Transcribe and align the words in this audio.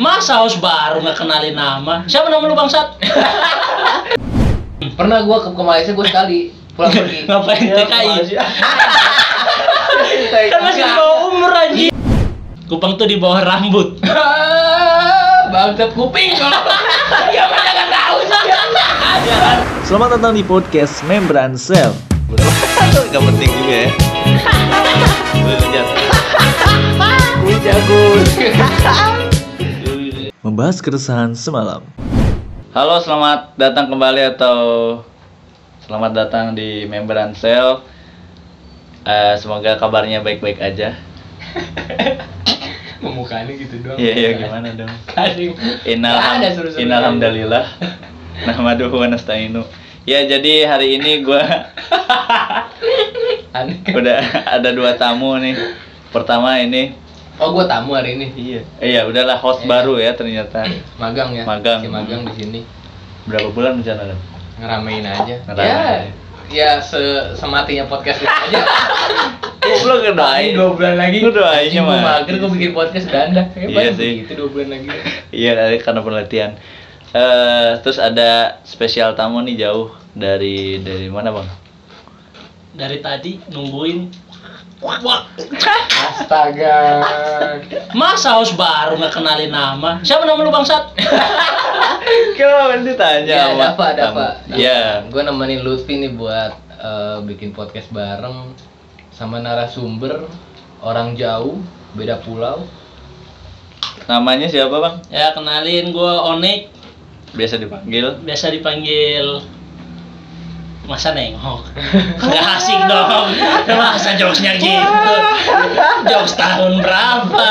Masa 0.00 0.40
host 0.40 0.56
baru 0.64 1.04
nggak 1.04 1.12
kenalin 1.12 1.52
nama? 1.52 2.08
Siapa 2.08 2.32
nama 2.32 2.40
lu 2.48 2.56
bangsat? 2.56 2.96
Pernah 4.96 5.20
gua 5.28 5.44
ke, 5.44 5.52
ke 5.52 5.60
Malaysia 5.60 5.92
gua 5.92 6.08
sekali 6.08 6.56
pulang 6.72 6.88
pergi. 6.88 7.20
Ngapain 7.28 7.60
Iya, 7.60 7.84
TKI? 7.84 8.08
Kan 10.56 10.60
masih 10.64 10.88
di 10.88 10.92
bawah 10.96 11.18
umur 11.28 11.52
anjing. 11.52 11.92
Kupang 12.64 12.96
tuh 12.96 13.04
di 13.04 13.20
bawah 13.20 13.44
rambut. 13.44 14.00
Bangsat 15.52 15.92
kuping 15.92 16.32
kalau. 16.32 16.64
Ya 17.28 17.44
mana 17.52 17.68
nggak 17.68 17.88
tahu 17.92 18.16
sih. 18.24 18.40
Selamat 19.84 20.16
datang 20.16 20.32
di 20.32 20.40
podcast 20.40 21.04
Membran 21.04 21.60
Cell. 21.60 21.92
Gak 22.88 23.20
penting 23.20 23.52
juga 23.52 23.84
ya. 23.84 23.90
Lu 27.44 27.52
lihat. 27.60 29.19
Membahas 30.40 30.80
keresahan 30.80 31.36
semalam. 31.36 31.84
Halo, 32.72 32.96
selamat 33.04 33.60
datang 33.60 33.92
kembali 33.92 34.24
atau 34.32 34.56
selamat 35.84 36.16
datang 36.16 36.56
di 36.56 36.88
Membran 36.88 37.36
Cell. 37.36 37.84
Eh, 39.04 39.36
semoga 39.36 39.76
kabarnya 39.76 40.24
baik-baik 40.24 40.56
aja. 40.64 40.96
Memukanya 43.04 43.52
gitu 43.52 43.84
doang. 43.84 44.00
Iya, 44.00 44.12
iya 44.16 44.30
gimana 44.40 44.72
dong? 44.72 44.88
Kadang. 45.12 45.52
Innalham, 45.84 46.40
innalhamdulillah. 46.72 47.76
Nahmaduhu 48.48 48.96
wa 48.96 49.12
nasta'inu. 49.12 49.68
Ya, 50.08 50.24
jadi 50.24 50.64
hari 50.64 50.96
ini 50.96 51.20
gua 51.20 51.44
Aneh. 53.60 53.76
udah 53.92 54.24
ada 54.56 54.72
dua 54.72 54.96
tamu 54.96 55.36
nih. 55.36 55.52
Pertama 56.08 56.56
ini 56.64 56.96
Oh 57.40 57.50
gua 57.50 57.64
tamu 57.64 57.96
hari 57.96 58.14
ini. 58.14 58.26
Iya. 58.36 58.60
Iya, 58.78 59.00
udahlah 59.08 59.40
host 59.40 59.64
Iya. 59.64 59.68
baru 59.72 59.96
ya 59.96 60.12
ternyata. 60.12 60.60
Magang 61.00 61.32
ya. 61.32 61.48
Magang. 61.48 61.80
Si 61.80 61.88
magang 61.88 62.22
di 62.22 62.34
sini. 62.36 62.60
Berapa 63.24 63.48
bulan 63.48 63.80
rencana? 63.80 64.12
Ngeramein 64.60 65.02
aja. 65.02 65.34
Ngeramein 65.48 65.64
Ya. 65.64 65.80
aja. 66.04 66.10
Ya 66.50 66.70
se 66.82 67.00
sematinya 67.32 67.86
podcast 67.86 68.20
ini 68.20 68.28
aja. 68.28 68.60
Lu 69.86 70.02
ngedoain. 70.02 70.52
dua 70.52 70.74
bulan 70.74 70.94
lagi. 70.98 71.18
Lu 71.22 71.30
doainnya 71.30 71.80
mah. 71.80 72.00
mager 72.20 72.36
gua 72.36 72.50
bikin 72.50 72.72
podcast 72.72 73.08
udah 73.08 73.22
anda. 73.24 73.42
Iya 73.54 73.66
Iya 73.70 73.90
sih. 73.96 74.12
Itu 74.26 74.32
dua 74.36 74.48
bulan 74.50 74.68
lagi. 74.70 74.88
Iya 75.40 75.50
kali 75.56 75.76
karena 75.80 76.00
penelitian. 76.02 76.50
Eh 77.10 77.70
terus 77.80 77.96
ada 77.96 78.60
spesial 78.62 79.14
tamu 79.14 79.40
nih 79.40 79.56
jauh 79.58 79.88
dari 80.12 80.76
dari 80.78 81.08
mana 81.08 81.32
bang? 81.32 81.48
Dari 82.76 82.98
tadi 83.00 83.40
nungguin. 83.48 84.19
Wah, 84.80 85.28
Astaga. 86.08 87.04
masa 87.92 88.40
host 88.40 88.56
baru 88.56 88.96
nggak 88.96 89.12
kenalin 89.12 89.52
nama? 89.52 90.00
Siapa 90.00 90.24
nama 90.24 90.40
lu 90.40 90.48
bangsat? 90.48 90.96
Kau 92.40 92.72
ditanya 92.80 93.20
Ya, 93.22 93.52
sama 93.52 93.60
ada 93.60 93.72
apa, 93.76 93.84
ada 93.92 94.02
apa. 94.08 94.26
Iya. 94.48 95.04
Gue 95.12 95.20
nemenin 95.20 95.60
Lutfi 95.60 96.00
nih 96.00 96.16
buat 96.16 96.56
eh, 96.72 97.18
bikin 97.28 97.52
podcast 97.52 97.92
bareng 97.92 98.56
sama 99.12 99.36
narasumber 99.36 100.24
orang 100.80 101.12
jauh, 101.12 101.60
beda 101.92 102.24
pulau. 102.24 102.64
Namanya 104.08 104.48
siapa 104.48 104.72
bang? 104.72 104.96
Ya 105.12 105.36
kenalin 105.36 105.92
gua 105.92 106.32
Onik, 106.32 106.72
Biasa 107.30 107.60
dipanggil. 107.60 108.16
biasa 108.24 108.48
dipanggil 108.48 109.44
Masa 110.90 111.14
nengok 111.14 111.62
Nggak 112.26 112.46
asik 112.58 112.80
dong 112.90 113.30
Masa 113.70 114.18
jokesnya 114.18 114.58
gitu 114.58 115.14
Jokes 116.10 116.34
tahun 116.34 116.82
berapa 116.82 117.50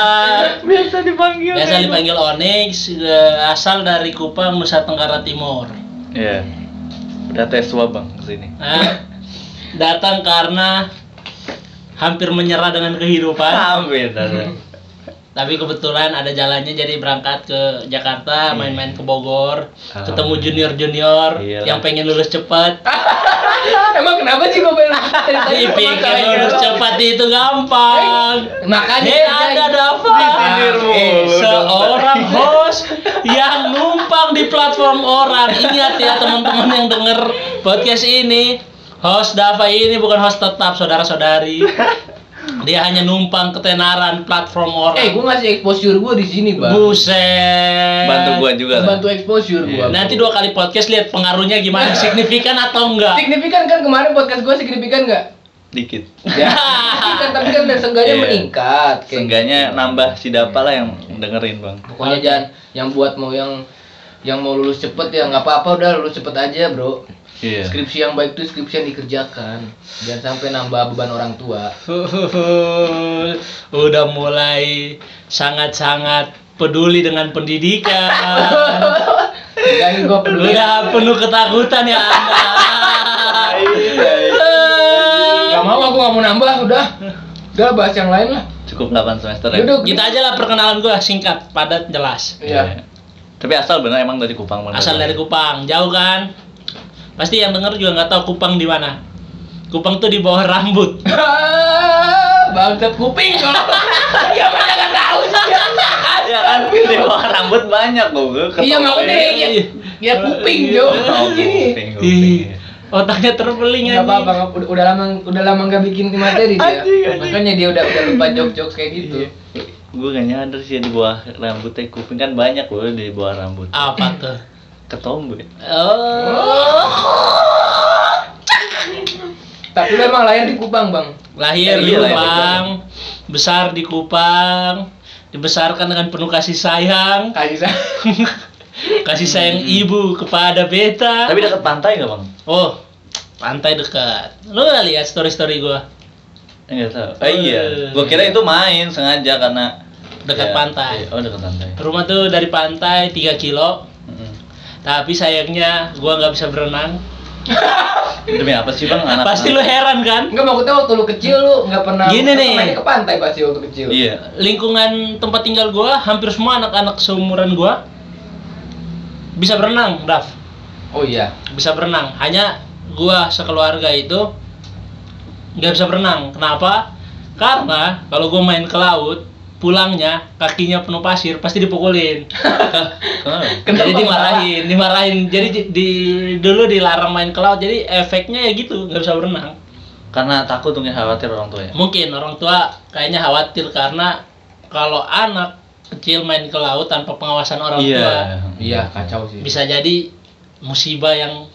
Biasa 0.60 1.00
dipanggil. 1.00 1.56
Biasa 1.56 1.88
dipanggil 1.88 2.12
Onyx 2.12 2.92
eh, 3.00 3.48
Asal 3.48 3.80
dari 3.80 4.12
Kupang, 4.12 4.60
Nusa 4.60 4.84
Tenggara 4.84 5.24
Timur 5.24 5.72
Iya. 6.12 6.44
Udah 7.32 7.46
tes 7.48 7.70
swab 7.70 7.94
bang 7.94 8.10
ke 8.18 8.22
sini. 8.28 8.50
nah, 8.60 9.06
Datang 9.78 10.20
karena 10.20 10.90
Hampir 11.96 12.28
menyerah 12.32 12.72
dengan 12.76 12.96
kehidupan 13.00 13.52
Hampir. 13.56 14.12
Ada. 15.40 15.48
Tapi 15.50 15.56
kebetulan 15.56 16.12
ada 16.12 16.30
jalannya 16.30 16.68
jadi 16.70 16.94
berangkat 16.96 17.38
ke 17.44 17.60
Jakarta, 17.86 18.52
main-main 18.52 18.92
ke 18.92 19.00
Bogor, 19.00 19.72
ketemu 19.90 20.36
junior-junior 20.36 21.40
Iya. 21.40 21.64
yang 21.64 21.80
pengen 21.80 22.04
lulus 22.04 22.28
cepat. 22.28 22.84
Emang 23.92 24.16
kenapa 24.16 24.48
sih 24.48 24.60
gue 24.60 24.68
pengen 24.68 24.92
Dipikir 25.50 25.96
lulus 26.22 26.54
cepat 26.54 26.94
itu 26.96 27.24
gampang. 27.24 28.36
Makanya 28.64 29.10
Eh 29.10 29.24
ada 29.24 29.64
Dava, 29.66 30.12
Disindir 30.12 30.74
mulu 30.78 30.92
Eh, 30.92 31.12
dong. 31.24 31.40
seorang 31.40 32.20
host 32.30 32.80
yang 33.22 33.72
numpang 33.72 34.32
di 34.32 34.44
platform 34.44 35.00
orang. 35.00 35.52
Ingat 35.52 35.96
ya 35.96 36.16
teman-teman 36.16 36.68
yang 36.70 36.86
denger 36.86 37.20
podcast 37.60 38.04
ini, 38.04 38.60
host 39.00 39.34
Dava 39.34 39.66
ini 39.66 39.96
bukan 39.96 40.20
host 40.20 40.36
tetap 40.36 40.76
saudara-saudari. 40.76 41.64
Dia 42.60 42.84
hanya 42.84 43.02
numpang 43.02 43.50
ketenaran 43.50 44.22
platform 44.22 44.70
orang. 44.70 44.96
Eh, 44.96 45.10
gue 45.10 45.22
ngasih 45.22 45.48
exposure 45.58 45.96
gue 45.96 46.12
di 46.20 46.26
sini, 46.26 46.50
Bang. 46.54 46.76
Buset. 46.76 48.06
Bantu 48.06 48.30
gua 48.38 48.50
juga 48.54 48.74
lah. 48.80 48.86
Bantu 48.96 49.06
exposure 49.08 49.64
gue. 49.64 49.80
Iya. 49.80 49.88
Nanti 49.88 50.14
dua 50.14 50.30
kali 50.30 50.52
podcast 50.52 50.88
lihat 50.88 51.08
pengaruhnya 51.08 51.60
gimana, 51.60 51.96
signifikan 52.02 52.56
atau 52.58 52.92
enggak. 52.92 53.16
Signifikan 53.16 53.64
kan 53.64 53.80
kemarin 53.80 54.12
podcast 54.12 54.42
gue 54.42 54.54
signifikan 54.56 55.06
nggak? 55.06 55.24
Dikit. 55.70 56.02
Ya, 56.26 56.50
signifikan, 56.50 57.30
tapi 57.30 57.48
kan 57.54 57.62
seenggaknya 57.70 58.14
Iya. 58.18 58.22
meningkat. 58.26 58.96
Seenggaknya 59.06 59.60
gitu. 59.70 59.76
nambah 59.78 60.08
si 60.18 60.28
Dapa 60.34 60.60
lah 60.66 60.74
yang 60.74 60.88
dengerin 61.22 61.62
bang. 61.62 61.76
Pokoknya 61.86 62.18
jangan 62.18 62.44
yang 62.74 62.88
buat 62.90 63.14
mau 63.14 63.30
yang 63.30 63.62
yang 64.20 64.42
mau 64.44 64.52
lulus 64.52 64.82
cepet 64.82 65.14
ya 65.14 65.30
nggak 65.30 65.46
apa-apa 65.46 65.80
udah 65.80 65.90
lulus 66.02 66.18
cepet 66.18 66.34
aja 66.34 66.74
bro. 66.74 67.06
Iya. 67.40 67.64
Skripsi 67.72 68.04
yang 68.04 68.12
baik 68.12 68.36
itu 68.36 68.52
skripsi 68.52 68.74
yang 68.84 68.86
dikerjakan. 68.92 69.58
Jangan 70.04 70.20
sampai 70.20 70.52
nambah 70.52 70.92
beban 70.92 71.08
orang 71.08 71.32
tua. 71.40 71.72
Udah 73.84 74.04
mulai 74.12 74.96
sangat-sangat 75.32 76.36
peduli 76.60 77.00
dengan 77.00 77.32
pendidikan. 77.32 78.12
Kan 79.56 80.04
gue 80.04 80.20
peduli. 80.20 80.52
Udah 80.52 80.92
penuh 80.92 81.16
ketakutan 81.16 81.84
ya 81.88 81.96
Anda. 81.96 82.40
Gak 85.50 85.62
mau 85.64 85.80
aku 85.80 85.96
nggak 85.96 86.12
mau 86.12 86.22
nambah 86.24 86.54
udah. 86.68 86.84
Udah 87.56 87.68
bahas 87.72 87.94
yang 87.96 88.12
lain 88.12 88.28
lah. 88.36 88.44
Cukup 88.68 88.92
8 88.92 89.20
semester 89.20 89.48
ya. 89.50 89.64
Duduk. 89.64 89.80
Kita 89.88 90.12
aja 90.12 90.20
lah 90.22 90.32
perkenalan 90.38 90.78
gua 90.78 91.00
singkat, 91.02 91.50
padat, 91.50 91.90
jelas. 91.90 92.38
Iya. 92.38 92.86
Tapi 93.40 93.52
asal 93.56 93.80
bener 93.80 94.04
emang 94.04 94.20
dari 94.20 94.36
Kupang. 94.36 94.68
Asal 94.76 95.00
dari 95.00 95.16
Kupang, 95.16 95.64
jauh 95.64 95.90
kan? 95.90 96.30
Pasti 97.14 97.38
yang 97.38 97.50
denger 97.50 97.76
juga 97.76 97.90
nggak 97.96 98.08
tahu 98.08 98.22
Kupang 98.30 98.56
di 98.56 98.64
mana. 98.64 99.00
Kupang 99.68 99.98
tuh 99.98 100.08
di 100.08 100.18
bawah 100.18 100.42
rambut. 100.42 100.98
Bangsat 102.56 102.92
kuping 102.94 103.38
kalau. 103.38 103.62
Ya 104.30 104.46
mana 104.50 104.72
nggak 104.72 104.92
tahu 104.92 105.20
sih. 105.24 105.42
Ya 106.26 106.40
kan 106.42 106.60
di 106.68 106.96
bawah 106.98 107.24
rambut 107.24 107.62
banyak 107.66 108.08
loh. 108.10 108.26
gua 108.30 108.46
Iya 108.58 108.76
makanya 108.78 109.14
ya. 109.14 109.48
ya, 109.48 109.48
ya 110.00 110.14
kuping 110.20 110.60
Jo. 110.70 110.86
Oh, 110.86 111.30
kuping, 111.30 111.88
kuping. 111.94 111.98
Ih, 112.02 112.40
otaknya 112.88 113.32
terbeling 113.34 113.86
anjing. 113.88 114.02
apa-apa, 114.02 114.30
nggak- 114.32 114.52
udah, 114.56 114.68
udah 114.68 114.84
lama 114.84 115.04
udah 115.22 115.42
lama 115.44 115.62
nggak 115.66 115.82
bikin 115.86 116.06
materi 116.12 116.54
dia. 116.54 116.82
Anjing, 116.82 117.02
anjing. 117.06 117.20
Makanya 117.22 117.52
dia 117.54 117.66
udah 117.68 117.82
udah 117.84 118.02
lupa 118.08 118.26
jok-jok 118.32 118.68
kayak 118.72 118.90
gitu. 118.96 119.16
Gue 119.90 120.08
gak 120.14 120.22
nyadar 120.22 120.60
sih 120.62 120.78
di 120.78 120.86
bawah 120.86 121.18
rambutnya 121.34 121.90
kuping 121.90 122.14
kan 122.14 122.30
banyak 122.34 122.66
loh 122.66 122.86
di 122.88 123.10
bawah 123.10 123.34
rambut. 123.36 123.66
Apa 123.70 124.06
tuh? 124.16 124.38
Ketombe. 124.90 125.46
Oh. 125.62 126.90
Tapi 129.70 129.90
lu 129.94 130.02
emang 130.02 130.26
lahir 130.26 130.50
di 130.50 130.58
Kupang, 130.58 130.90
Bang. 130.90 131.14
Lahir 131.38 131.78
di 131.78 131.94
Iya, 131.94 132.02
lahir 132.02 132.10
di 132.10 132.18
Kupang, 132.18 132.64
besar 133.30 133.64
di 133.70 133.82
Kupang, 133.86 134.90
dibesarkan 135.30 135.86
dengan 135.86 136.10
penuh 136.10 136.26
kasih 136.26 136.58
sayang, 136.58 137.30
Kasih 137.30 137.58
saya. 137.62 137.76
kasih 139.08 139.28
sayang 139.30 139.58
ibu 139.62 140.18
kepada 140.18 140.66
beta. 140.66 141.30
Tapi 141.30 141.38
dekat 141.38 141.62
pantai 141.62 142.02
gak 142.02 142.10
bang? 142.10 142.22
Oh, 142.44 142.82
pantai 143.38 143.78
dekat. 143.78 144.34
Lu 144.50 144.58
udah 144.58 144.82
lihat 144.82 145.06
story-story 145.06 145.62
gua? 145.62 145.86
Enggak 146.66 146.90
tahu. 146.90 147.10
Oh 147.18 147.30
iya. 147.30 147.62
Gue 147.94 148.04
kira 148.06 148.26
itu 148.26 148.42
main 148.42 148.90
sengaja 148.90 149.38
karena 149.38 149.86
Dekat 150.20 150.50
Ya, 150.50 150.54
pantai. 150.54 150.94
iya. 151.02 151.06
Oh 151.10 151.18
dekat 151.18 151.40
pantai. 151.40 151.68
Rumah 151.74 152.02
tuh 152.04 152.28
dari 152.28 152.46
pantai 152.46 153.10
3 153.10 153.34
kilo. 153.34 153.89
Tapi 154.80 155.12
sayangnya 155.12 155.92
gua 156.00 156.16
nggak 156.20 156.32
bisa 156.32 156.46
berenang. 156.48 157.00
Demi 158.28 158.52
apa 158.52 158.68
sih 158.68 158.84
bang? 158.84 159.00
Anak 159.00 159.24
Pasti 159.24 159.48
lu 159.48 159.64
heran 159.64 160.04
kan? 160.04 160.28
Enggak 160.28 160.44
maksudnya 160.44 160.74
waktu 160.76 160.92
lu 160.92 161.04
kecil 161.08 161.36
lu 161.40 161.56
nggak 161.72 161.82
pernah 161.88 162.06
Gini 162.12 162.32
nih. 162.36 162.52
main 162.52 162.76
ke 162.76 162.84
pantai 162.84 163.16
pasti 163.16 163.40
waktu 163.42 163.60
kecil. 163.70 163.86
Iya. 163.88 164.36
Lingkungan 164.36 165.16
tempat 165.16 165.40
tinggal 165.40 165.72
gua 165.72 165.96
hampir 166.04 166.28
semua 166.28 166.60
anak-anak 166.60 167.00
seumuran 167.00 167.56
gua 167.56 167.88
bisa 169.40 169.56
berenang, 169.56 170.04
Daf. 170.04 170.28
Oh 170.92 171.00
iya. 171.00 171.32
Bisa 171.56 171.72
berenang. 171.72 172.12
Hanya 172.20 172.60
gua 172.92 173.32
sekeluarga 173.32 173.88
itu 173.88 174.36
nggak 175.56 175.72
bisa 175.72 175.88
berenang. 175.88 176.36
Kenapa? 176.36 176.92
Karena 177.40 178.04
kalau 178.12 178.28
gua 178.28 178.44
main 178.44 178.68
ke 178.68 178.76
laut 178.76 179.29
pulangnya 179.60 180.24
kakinya 180.34 180.80
penuh 180.80 180.98
pasir 180.98 181.36
pasti 181.36 181.60
dipukulin 181.60 182.24
jadi 183.66 183.92
marah? 183.92 183.94
dimarahin 183.94 184.62
dimarahin 184.66 185.16
jadi 185.28 185.48
di, 185.50 185.60
di- 185.68 185.96
dulu 186.38 186.64
dilarang 186.64 187.12
main 187.12 187.28
ke 187.28 187.38
laut 187.38 187.58
jadi 187.58 187.84
efeknya 187.86 188.40
ya 188.40 188.52
gitu 188.52 188.88
nggak 188.88 189.00
bisa 189.00 189.14
berenang 189.14 189.54
Karena 190.10 190.42
takut 190.42 190.74
mungkin 190.74 190.90
khawatir 190.90 191.28
orang 191.28 191.48
tua 191.48 191.62
ya. 191.62 191.70
mungkin 191.70 192.08
orang 192.10 192.34
tua 192.34 192.58
kayaknya 192.88 193.20
khawatir 193.20 193.70
karena 193.70 194.26
kalau 194.66 195.04
anak 195.04 195.60
kecil 195.88 196.24
main 196.24 196.46
ke 196.46 196.56
laut 196.56 196.86
tanpa 196.86 197.14
pengawasan 197.14 197.58
orang 197.58 197.78
tua 197.78 197.86
Iya. 197.86 198.14
Iya, 198.56 198.82
kacau 198.88 199.26
sih. 199.26 199.38
bisa 199.40 199.62
jadi 199.62 200.10
musibah 200.58 201.12
yang 201.12 201.46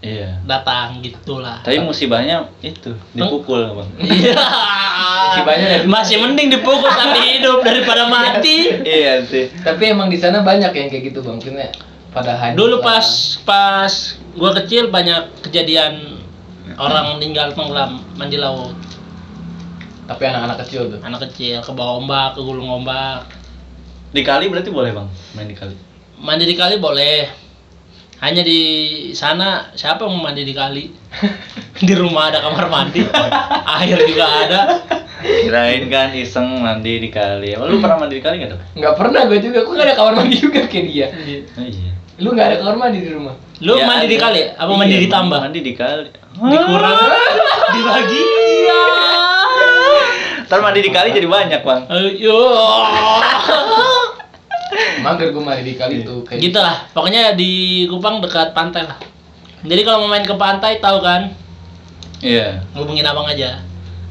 Iya. 0.00 0.36
datang 0.44 1.00
gitulah 1.00 1.64
Tapi 1.64 1.80
musibahnya 1.80 2.48
itu 2.60 2.92
dipukul, 3.16 3.72
Bang. 3.72 3.88
Iya. 4.04 4.36
Musibahnya 5.32 5.66
dari- 5.66 5.88
masih 5.88 6.16
mending 6.20 6.48
dipukul 6.52 6.90
sampai 6.90 7.38
hidup 7.38 7.64
daripada 7.64 8.06
mati. 8.06 8.68
iya 9.00 9.24
sih. 9.24 9.48
Tapi 9.64 9.90
emang 9.90 10.12
di 10.12 10.20
sana 10.20 10.44
banyak 10.44 10.70
yang 10.70 10.88
kayak 10.92 11.08
gitu 11.08 11.24
bang, 11.24 11.40
maksudnya 11.40 11.72
pada 12.12 12.36
hancur. 12.36 12.58
Dulu 12.60 12.76
pas 12.84 13.06
pas 13.42 13.92
gua 14.36 14.52
kecil 14.54 14.92
banyak 14.92 15.42
kejadian 15.42 16.20
orang 16.76 17.16
meninggal 17.16 17.50
tenggelam 17.52 18.04
mandi 18.14 18.36
laut. 18.36 18.76
Tapi 20.04 20.20
anak-anak 20.20 20.68
kecil 20.68 20.92
tuh. 20.92 21.00
Anak 21.00 21.32
kecil 21.32 21.64
ke 21.64 21.72
bawah 21.72 21.96
ombak, 21.96 22.36
ke 22.36 22.40
gulung 22.44 22.68
ombak. 22.68 23.24
Di 24.12 24.20
kali 24.20 24.46
berarti 24.46 24.68
boleh, 24.68 24.92
Bang, 24.92 25.08
main 25.32 25.48
di 25.48 25.56
kali. 25.56 25.74
Mandi 26.20 26.44
di 26.44 26.54
kali 26.54 26.76
boleh. 26.76 27.43
Hanya 28.22 28.42
di 28.42 28.60
sana 29.12 29.74
siapa 29.74 30.06
yang 30.06 30.16
mau 30.16 30.30
mandi 30.30 30.46
di 30.46 30.54
kali? 30.54 30.84
di 31.88 31.94
rumah 31.94 32.30
ada 32.30 32.40
kamar 32.40 32.70
mandi. 32.70 33.02
Air 33.82 33.98
juga 34.06 34.26
ada. 34.26 34.60
Kirain 35.24 35.84
kan 35.88 36.12
iseng 36.12 36.60
mandi 36.60 37.00
di 37.00 37.08
kali. 37.08 37.56
Lu 37.56 37.80
pernah 37.80 37.98
mandi 38.00 38.20
di 38.20 38.24
kali 38.24 38.40
nggak 38.40 38.50
tuh? 38.54 38.60
Nggak 38.76 38.94
pernah 38.96 39.20
gue 39.24 39.38
juga, 39.40 39.58
gue 39.64 39.74
nggak 39.74 39.88
ada 39.88 39.96
kamar 39.96 40.12
mandi 40.14 40.36
juga 40.36 40.60
kayak 40.64 40.84
dia. 40.88 41.06
Oh, 41.56 41.64
iya. 41.64 41.90
Lu 42.20 42.28
nggak 42.32 42.46
ada 42.46 42.56
kamar 42.60 42.76
mandi 42.78 42.98
di 43.02 43.10
rumah? 43.12 43.34
Lu 43.60 43.72
Ya, 43.76 43.86
mandi 43.88 44.06
di 44.06 44.18
kali 44.20 44.40
apa 44.52 44.72
mandi 44.72 44.94
Iya, 44.94 45.02
ditambah? 45.08 45.38
Mandi 45.40 45.60
di 45.60 45.72
kali. 45.74 46.08
Dikurang, 46.34 46.98
dibagi. 47.72 48.22
Iya. 48.22 48.82
Ntar 50.44 50.60
mandi 50.60 50.80
di 50.82 50.90
kali 50.92 51.08
jadi 51.12 51.24
banyak, 51.26 51.60
Bang. 51.64 51.82
Ayo. 51.88 52.38
Mager 55.00 55.28
gue 55.30 55.40
mandi 55.40 55.62
di 55.64 55.74
kali 55.74 56.02
tuh 56.02 56.22
kayak 56.22 56.38
gitu 56.40 56.58
lah 56.58 56.86
pokoknya 56.90 57.32
di 57.32 57.52
Kupang 57.86 58.20
dekat 58.20 58.52
pantai 58.52 58.84
lah 58.84 58.98
jadi 59.62 59.80
kalau 59.82 60.04
mau 60.04 60.10
main 60.10 60.22
ke 60.22 60.34
pantai 60.34 60.78
tahu 60.78 61.00
kan 61.00 61.32
Iya. 62.20 62.62
hubungin 62.72 63.02
abang 63.02 63.24
aja 63.24 63.60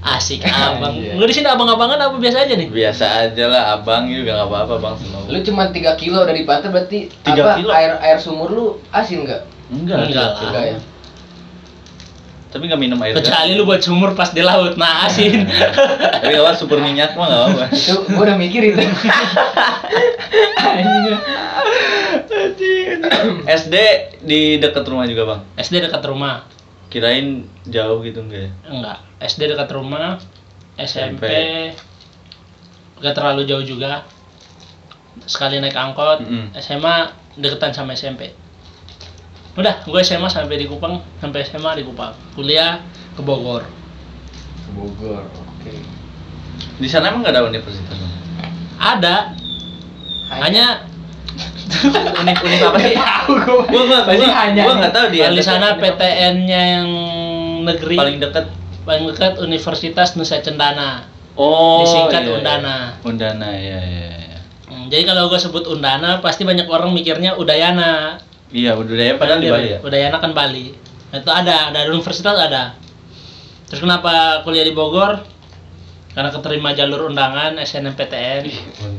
asik 0.04 0.44
abang 0.70 0.94
Iya. 0.94 1.16
lu 1.16 1.24
di 1.24 1.34
sini 1.34 1.48
abang-abangan 1.48 1.98
apa 2.04 2.16
biasa 2.18 2.44
aja 2.44 2.54
nih 2.54 2.68
Biasa 2.68 3.06
aja 3.24 3.46
lah, 3.48 3.64
abang 3.74 4.06
juga 4.06 4.36
nggak 4.36 4.50
apa-apa, 4.52 4.76
Bang. 4.78 4.96
Semua. 5.00 5.24
Lu 5.26 5.40
cuma 5.42 5.64
3 5.68 5.96
kilo 5.96 6.20
dari 6.22 6.44
pantai 6.44 6.70
berarti 6.70 7.00
Tiga 7.24 7.42
apa 7.42 7.52
kilo? 7.58 7.72
air 7.72 7.96
air 7.98 8.18
sumur 8.20 8.50
lu 8.50 8.66
asin 8.92 9.24
nggak? 9.24 9.42
Enggak, 9.72 9.98
Enggak 10.06 10.28
lah. 10.28 10.42
Enggak 10.44 10.64
ya. 10.68 10.78
Tapi 12.54 12.70
nggak 12.70 12.78
minum 12.78 13.02
air. 13.02 13.18
kecuali 13.18 13.58
lu 13.58 13.66
buat 13.66 13.82
sumur 13.82 14.14
pas 14.14 14.30
di 14.30 14.46
laut 14.46 14.78
nah 14.78 15.10
asin 15.10 15.50
Tapi 16.22 16.30
kalau 16.30 16.54
super 16.54 16.78
minyak 16.78 17.18
mah 17.18 17.26
nggak 17.26 17.42
apa-apa. 17.50 17.66
Itu 17.74 17.94
gua 18.14 18.30
udah 18.30 18.38
mikir 18.38 18.62
itu. 18.70 18.86
SD 23.44 23.76
di 24.22 24.62
dekat 24.62 24.86
rumah 24.86 25.06
juga, 25.10 25.24
Bang. 25.26 25.42
SD 25.58 25.82
dekat 25.82 26.04
rumah 26.06 26.46
Kirain 26.94 27.50
jauh 27.66 28.06
gitu 28.06 28.22
enggak 28.22 28.42
ya? 28.46 28.52
enggak 28.70 28.98
SD 29.18 29.50
dekat 29.50 29.66
rumah 29.74 30.22
SMP, 30.78 31.26
SMP. 31.26 31.74
gak 33.02 33.18
terlalu 33.18 33.50
jauh 33.50 33.66
juga 33.66 34.06
sekali 35.26 35.58
naik 35.58 35.74
angkot 35.74 36.22
Mm-mm. 36.22 36.54
SMA 36.62 37.10
deketan 37.34 37.74
sama 37.74 37.98
SMP 37.98 38.30
udah 39.54 39.86
gue 39.86 40.02
SMA 40.02 40.28
sampai 40.28 40.58
di 40.58 40.66
Kupang 40.66 40.98
sampai 41.22 41.46
SMA 41.46 41.78
di 41.78 41.84
Kupang 41.86 42.14
kuliah 42.34 42.82
ke 43.14 43.22
Bogor 43.22 43.62
Bogor. 44.74 45.30
Oke. 45.30 45.78
Di 46.82 46.90
sana 46.90 47.14
emang 47.14 47.22
nggak 47.22 47.38
ada 47.38 47.46
universitas, 47.46 47.94
ada 48.82 49.38
hanya 50.34 50.82
Unik-unik 52.22 52.60
apa 52.64 52.78
sih? 52.82 52.94
Tahu 52.98 53.34
gua. 53.46 53.64
Gua 53.70 53.82
nggak, 53.90 54.04
Pasti 54.06 54.26
gua, 54.26 54.34
hanya. 54.46 54.62
gua 54.66 54.74
nggak 54.82 54.94
tahu 54.94 55.06
di 55.10 55.42
sana 55.44 55.68
unik. 55.74 55.82
PTN-nya 55.82 56.62
yang 56.78 56.88
negeri 57.66 57.96
paling 57.98 58.18
dekat. 58.22 58.46
paling 58.84 59.06
dekat 59.10 59.34
Universitas 59.40 60.14
Nusa 60.20 60.44
Cendana 60.44 61.08
Oh, 61.34 61.82
Disingkat 61.82 62.22
iya, 62.22 62.30
iya. 62.30 62.38
Undana. 62.38 62.78
Undana, 63.02 63.50
ya, 63.58 63.80
ya, 63.82 64.06
ya. 64.22 64.38
Hmm, 64.70 64.86
jadi 64.86 65.02
kalau 65.10 65.34
gue 65.34 65.40
sebut 65.42 65.66
Undana 65.66 66.22
pasti 66.22 66.46
banyak 66.46 66.70
orang 66.70 66.94
mikirnya 66.94 67.34
Udayana 67.34 68.22
Iya, 68.54 68.78
budaya 68.78 69.18
padahal 69.18 69.42
di 69.42 69.50
Bali 69.50 69.68
ya. 69.74 69.78
Udayana 69.82 70.18
kan 70.22 70.32
Bali 70.32 70.78
itu 71.14 71.30
ada 71.30 71.70
ada 71.70 71.80
universitas 71.90 72.34
ada 72.34 72.74
terus 73.70 73.82
kenapa 73.82 74.42
kuliah 74.42 74.66
di 74.66 74.74
Bogor 74.74 75.22
karena 76.14 76.30
keterima 76.30 76.74
jalur 76.74 77.10
undangan 77.10 77.58
SNMPTN 77.58 78.46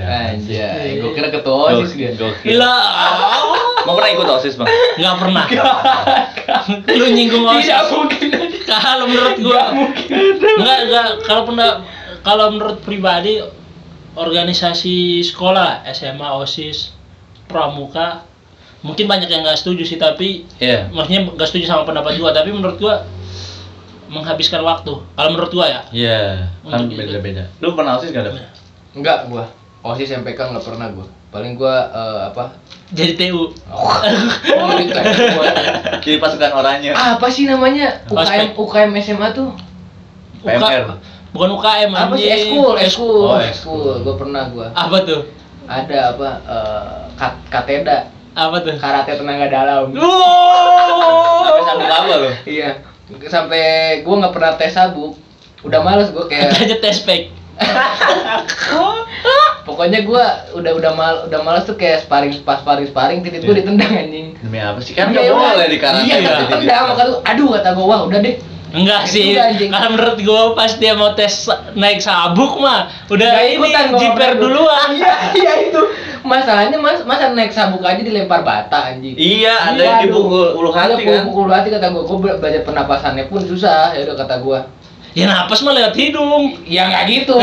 Anjay, 0.03 0.99
gua 0.99 1.11
kira 1.15 1.31
ketua 1.31 1.55
OSIS 1.79 1.95
dia. 1.95 2.11
Gila, 2.15 2.75
Mau 3.87 3.95
pernah 3.95 4.11
ikut 4.11 4.27
OSIS, 4.27 4.59
Bang? 4.59 4.67
nggak 4.99 5.17
pernah. 5.23 5.45
Lu 6.91 7.07
nyinggung 7.15 7.47
Tidak 7.47 7.63
osis. 7.87 7.95
mungkin. 7.95 8.29
Kalau 8.67 9.07
menurut 9.07 9.37
gua, 9.39 9.63
nggak 10.59 10.79
nggak. 10.91 11.09
Kalau 11.23 11.43
pernah, 11.47 11.87
kalau 12.27 12.45
menurut 12.51 12.83
pribadi, 12.83 13.39
organisasi 14.19 15.23
sekolah, 15.23 15.87
SMA, 15.93 16.29
osis, 16.35 16.91
pramuka, 17.47 18.27
mungkin 18.85 19.09
banyak 19.09 19.27
yang 19.27 19.41
nggak 19.43 19.57
setuju 19.57 19.83
sih. 19.83 19.97
Tapi, 19.97 20.45
Iya. 20.61 20.93
maksudnya 20.93 21.25
nggak 21.27 21.49
setuju 21.49 21.65
sama 21.65 21.83
pendapat 21.83 22.21
gua. 22.21 22.31
Tapi 22.31 22.53
menurut 22.53 22.77
gua 22.77 23.03
menghabiskan 24.07 24.61
waktu. 24.61 24.93
Kalau 24.95 25.31
menurut 25.33 25.51
gua 25.51 25.67
ya. 25.67 25.81
Iya, 25.91 26.21
kan 26.63 26.85
Untuk- 26.85 27.01
beda-beda. 27.01 27.49
Lu 27.59 27.73
pernah 27.73 27.97
OSIS 27.97 28.13
gak, 28.13 28.29
Dap? 28.29 28.35
Enggak 28.95 29.19
gua. 29.27 29.49
OSIS 29.83 30.13
MPK 30.15 30.53
enggak 30.53 30.65
pernah 30.65 30.87
gua. 30.93 31.07
Paling 31.33 31.59
gua 31.59 31.75
eh, 31.91 32.21
apa? 32.31 32.55
Jadi 32.95 33.19
TU. 33.19 33.51
Oh, 33.73 33.91
ini 34.79 34.87
kayak 34.87 35.35
gua. 35.35 35.45
Jadi 35.99 36.17
pasukan 36.21 36.53
oranye. 36.55 36.95
Ah, 36.95 37.19
apa 37.19 37.27
sih 37.27 37.49
namanya? 37.49 38.05
UKM 38.07 38.55
UKM 38.55 38.91
SMA 39.03 39.29
tuh. 39.35 39.51
PMR. 40.45 40.95
Bukan 41.35 41.51
UKM 41.59 41.91
Apa 41.91 42.15
sih? 42.15 42.31
Eskul, 42.31 42.79
eskul. 42.79 43.27
Oh, 43.27 43.41
eskul. 43.43 43.99
Gua 44.07 44.15
pernah 44.15 44.47
gua. 44.47 44.71
Apa 44.71 45.03
tuh? 45.03 45.27
Ada 45.67 46.15
apa? 46.15 46.29
eh, 46.45 46.97
kat 47.17 47.35
kateda 47.49 48.14
Apa 48.35 48.57
tuh? 48.61 48.75
karate 48.77 49.15
tenaga 49.15 49.47
dalam. 49.47 49.95
Sampai 49.95 51.63
sabuk 51.65 51.89
apa 51.89 52.13
lu? 52.17 52.31
Iya. 52.45 52.71
Sampai 53.27 53.65
gua 54.03 54.15
nggak 54.21 54.35
pernah 54.35 54.53
tes 54.55 54.73
sabuk. 54.73 55.15
Udah 55.63 55.81
males 55.81 56.11
gua 56.11 56.27
kayak 56.27 56.51
Kita 56.51 56.65
aja 56.65 56.77
tes 56.79 56.99
pack. 57.01 57.23
pokoknya 59.65 60.03
gua 60.03 60.25
udah 60.53 60.73
udah 60.75 60.93
mal 60.93 61.15
udah 61.25 61.41
males 61.41 61.63
tuh 61.63 61.75
kayak 61.75 62.03
sparring 62.03 62.35
pas 62.43 62.59
sparring 62.59 62.91
sparring 62.91 63.23
titik 63.23 63.41
gua 63.41 63.55
Iya. 63.55 63.59
ditendang 63.63 63.93
anjing. 63.95 64.27
Demi 64.37 64.59
apa 64.59 64.79
sih? 64.79 64.93
Kan 64.93 65.09
Iya, 65.09 65.23
nggak 65.23 65.25
udah. 65.31 65.39
boleh 65.49 65.67
di 65.67 65.79
karate. 65.79 66.03
Iya, 66.05 66.17
Iya. 66.19 66.35
tendang 66.51 66.85
maka 66.91 67.03
tuh 67.07 67.19
aduh 67.23 67.49
kata 67.55 67.71
gua 67.73 67.87
wah 67.87 68.01
udah 68.05 68.19
deh. 68.19 68.37
Enggak 68.75 69.03
sih. 69.07 69.39
Kalau 69.71 69.89
menurut 69.95 70.19
gua 70.21 70.43
pas 70.53 70.75
dia 70.75 70.93
mau 70.93 71.15
tes 71.15 71.47
naik 71.73 72.03
sabuk 72.03 72.59
mah 72.59 72.91
udah 73.07 73.31
ini 73.47 73.71
jiper 73.95 74.35
duluan. 74.37 74.91
Iya, 74.91 75.15
iya 75.33 75.53
itu. 75.71 75.83
Masalahnya 76.25 76.77
mas, 76.77 77.05
masa 77.05 77.31
naik 77.31 77.53
sabuk 77.53 77.81
aja 77.81 78.01
dilempar 78.01 78.41
bata 78.41 78.89
anjing. 78.89 79.13
Iya, 79.13 79.53
ada 79.53 79.77
Iya, 79.77 79.85
yang 79.85 79.97
aduh. 80.01 80.09
dipukul 80.09 80.47
ulu 80.57 80.71
hati 80.73 80.93
Iya, 80.99 81.21
kan. 81.21 81.25
pukul 81.29 81.47
hati 81.47 81.69
kata 81.69 81.87
gua, 81.91 82.03
gua 82.03 82.19
be- 82.19 82.39
belajar 82.41 82.63
pernapasannya 82.65 83.29
pun 83.29 83.41
susah, 83.41 83.93
ya 83.93 84.03
udah 84.03 84.17
kata 84.19 84.41
gua. 84.41 84.61
Ya 85.13 85.31
napas 85.31 85.63
mah 85.63 85.71
lewat 85.71 85.95
hidung. 85.95 86.59
Ya 86.65 86.89
nggak 86.89 87.05
gitu. 87.07 87.39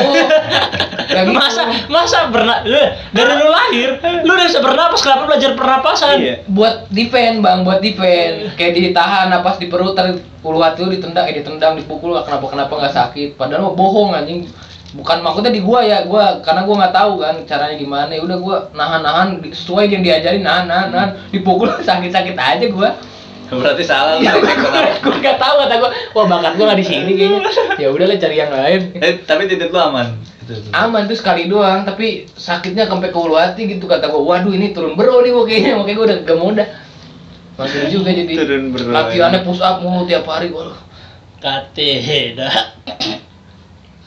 Nggak 1.08 1.24
gitu. 1.24 1.32
Masa 1.34 1.62
masa 1.88 2.18
berna 2.28 2.64
lu, 2.64 2.76
dari 3.12 3.32
lu 3.34 3.48
lahir 3.48 3.90
lu 4.24 4.32
udah 4.34 4.44
bisa 4.44 4.60
bernapas 4.60 5.00
kenapa 5.00 5.24
belajar 5.26 5.52
pernapasan? 5.54 6.16
Iya. 6.20 6.36
buat 6.48 6.90
defend 6.90 7.40
bang, 7.40 7.62
buat 7.62 7.80
defend. 7.80 8.52
Kayak 8.56 8.76
ditahan 8.76 9.30
napas 9.30 9.56
di 9.56 9.68
perut, 9.68 9.94
terus 9.94 10.20
ulu 10.42 10.60
hati 10.60 10.82
lu 10.82 10.90
ditendang, 10.90 11.24
eh 11.26 11.38
ditendang, 11.38 11.78
dipukul 11.78 12.12
kenapa 12.18 12.44
kenapa 12.46 12.74
nggak 12.76 12.92
sakit. 12.94 13.30
Padahal 13.36 13.72
mah 13.72 13.74
bohong 13.74 14.12
anjing. 14.12 14.50
Bukan 14.92 15.24
maksudnya 15.24 15.56
di 15.56 15.64
gua 15.64 15.80
ya, 15.88 16.04
gua 16.04 16.44
karena 16.44 16.68
gua 16.68 16.76
nggak 16.84 16.96
tahu 16.96 17.14
kan 17.24 17.36
caranya 17.48 17.76
gimana. 17.80 18.12
Ya 18.12 18.22
udah 18.28 18.38
gua 18.44 18.58
nahan-nahan 18.76 19.40
sesuai 19.40 19.88
yang 19.88 20.04
diajarin 20.04 20.44
nahan 20.44 20.68
nahan 20.68 20.90
nahan 20.92 21.10
dipukul 21.32 21.72
sakit-sakit 21.88 22.36
aja 22.36 22.68
gua. 22.68 23.00
Berarti 23.52 23.84
salah 23.84 24.16
lu. 24.16 24.24
Teknik 24.24 24.58
kenapa. 24.64 24.96
gue 25.04 25.18
gak 25.20 25.36
tahu 25.36 25.56
kata 25.60 25.74
gue, 25.76 25.92
wah 26.16 26.24
bakat 26.24 26.54
gue 26.56 26.66
gak 26.72 26.80
di 26.80 26.88
sini 26.88 27.12
kayaknya. 27.20 27.40
Ya 27.76 27.88
udahlah 27.92 28.16
cari 28.16 28.36
yang 28.40 28.52
lain. 28.56 28.82
Eh, 28.96 29.14
tapi 29.28 29.52
titik 29.52 29.76
lu 29.76 29.80
aman. 29.80 30.16
Aman 30.72 31.04
tuh 31.12 31.20
sekali 31.20 31.52
doang, 31.52 31.84
tapi 31.84 32.32
sakitnya 32.32 32.88
sampai 32.88 33.12
ke 33.12 33.20
ulu 33.20 33.36
hati 33.36 33.68
gitu 33.68 33.92
kata 33.92 34.08
gue. 34.08 34.24
Waduh 34.24 34.56
ini 34.56 34.72
turun 34.72 34.96
bro 34.96 35.20
nih 35.20 35.36
gue 35.36 35.44
kayaknya, 35.44 35.72
makanya 35.76 35.96
gue 36.00 36.06
udah 36.08 36.18
gak 36.24 36.38
mau 36.40 36.50
udah. 36.56 36.68
Makin 37.60 37.92
juga 37.92 38.10
jadi 38.16 38.34
Turun 38.40 38.64
bro. 38.72 38.88
latihannya 38.88 39.40
push 39.44 39.60
up 39.60 39.84
mulu 39.84 40.08
tiap 40.08 40.24
hari 40.32 40.48
waduh. 40.56 40.80
Kateda. 41.44 42.48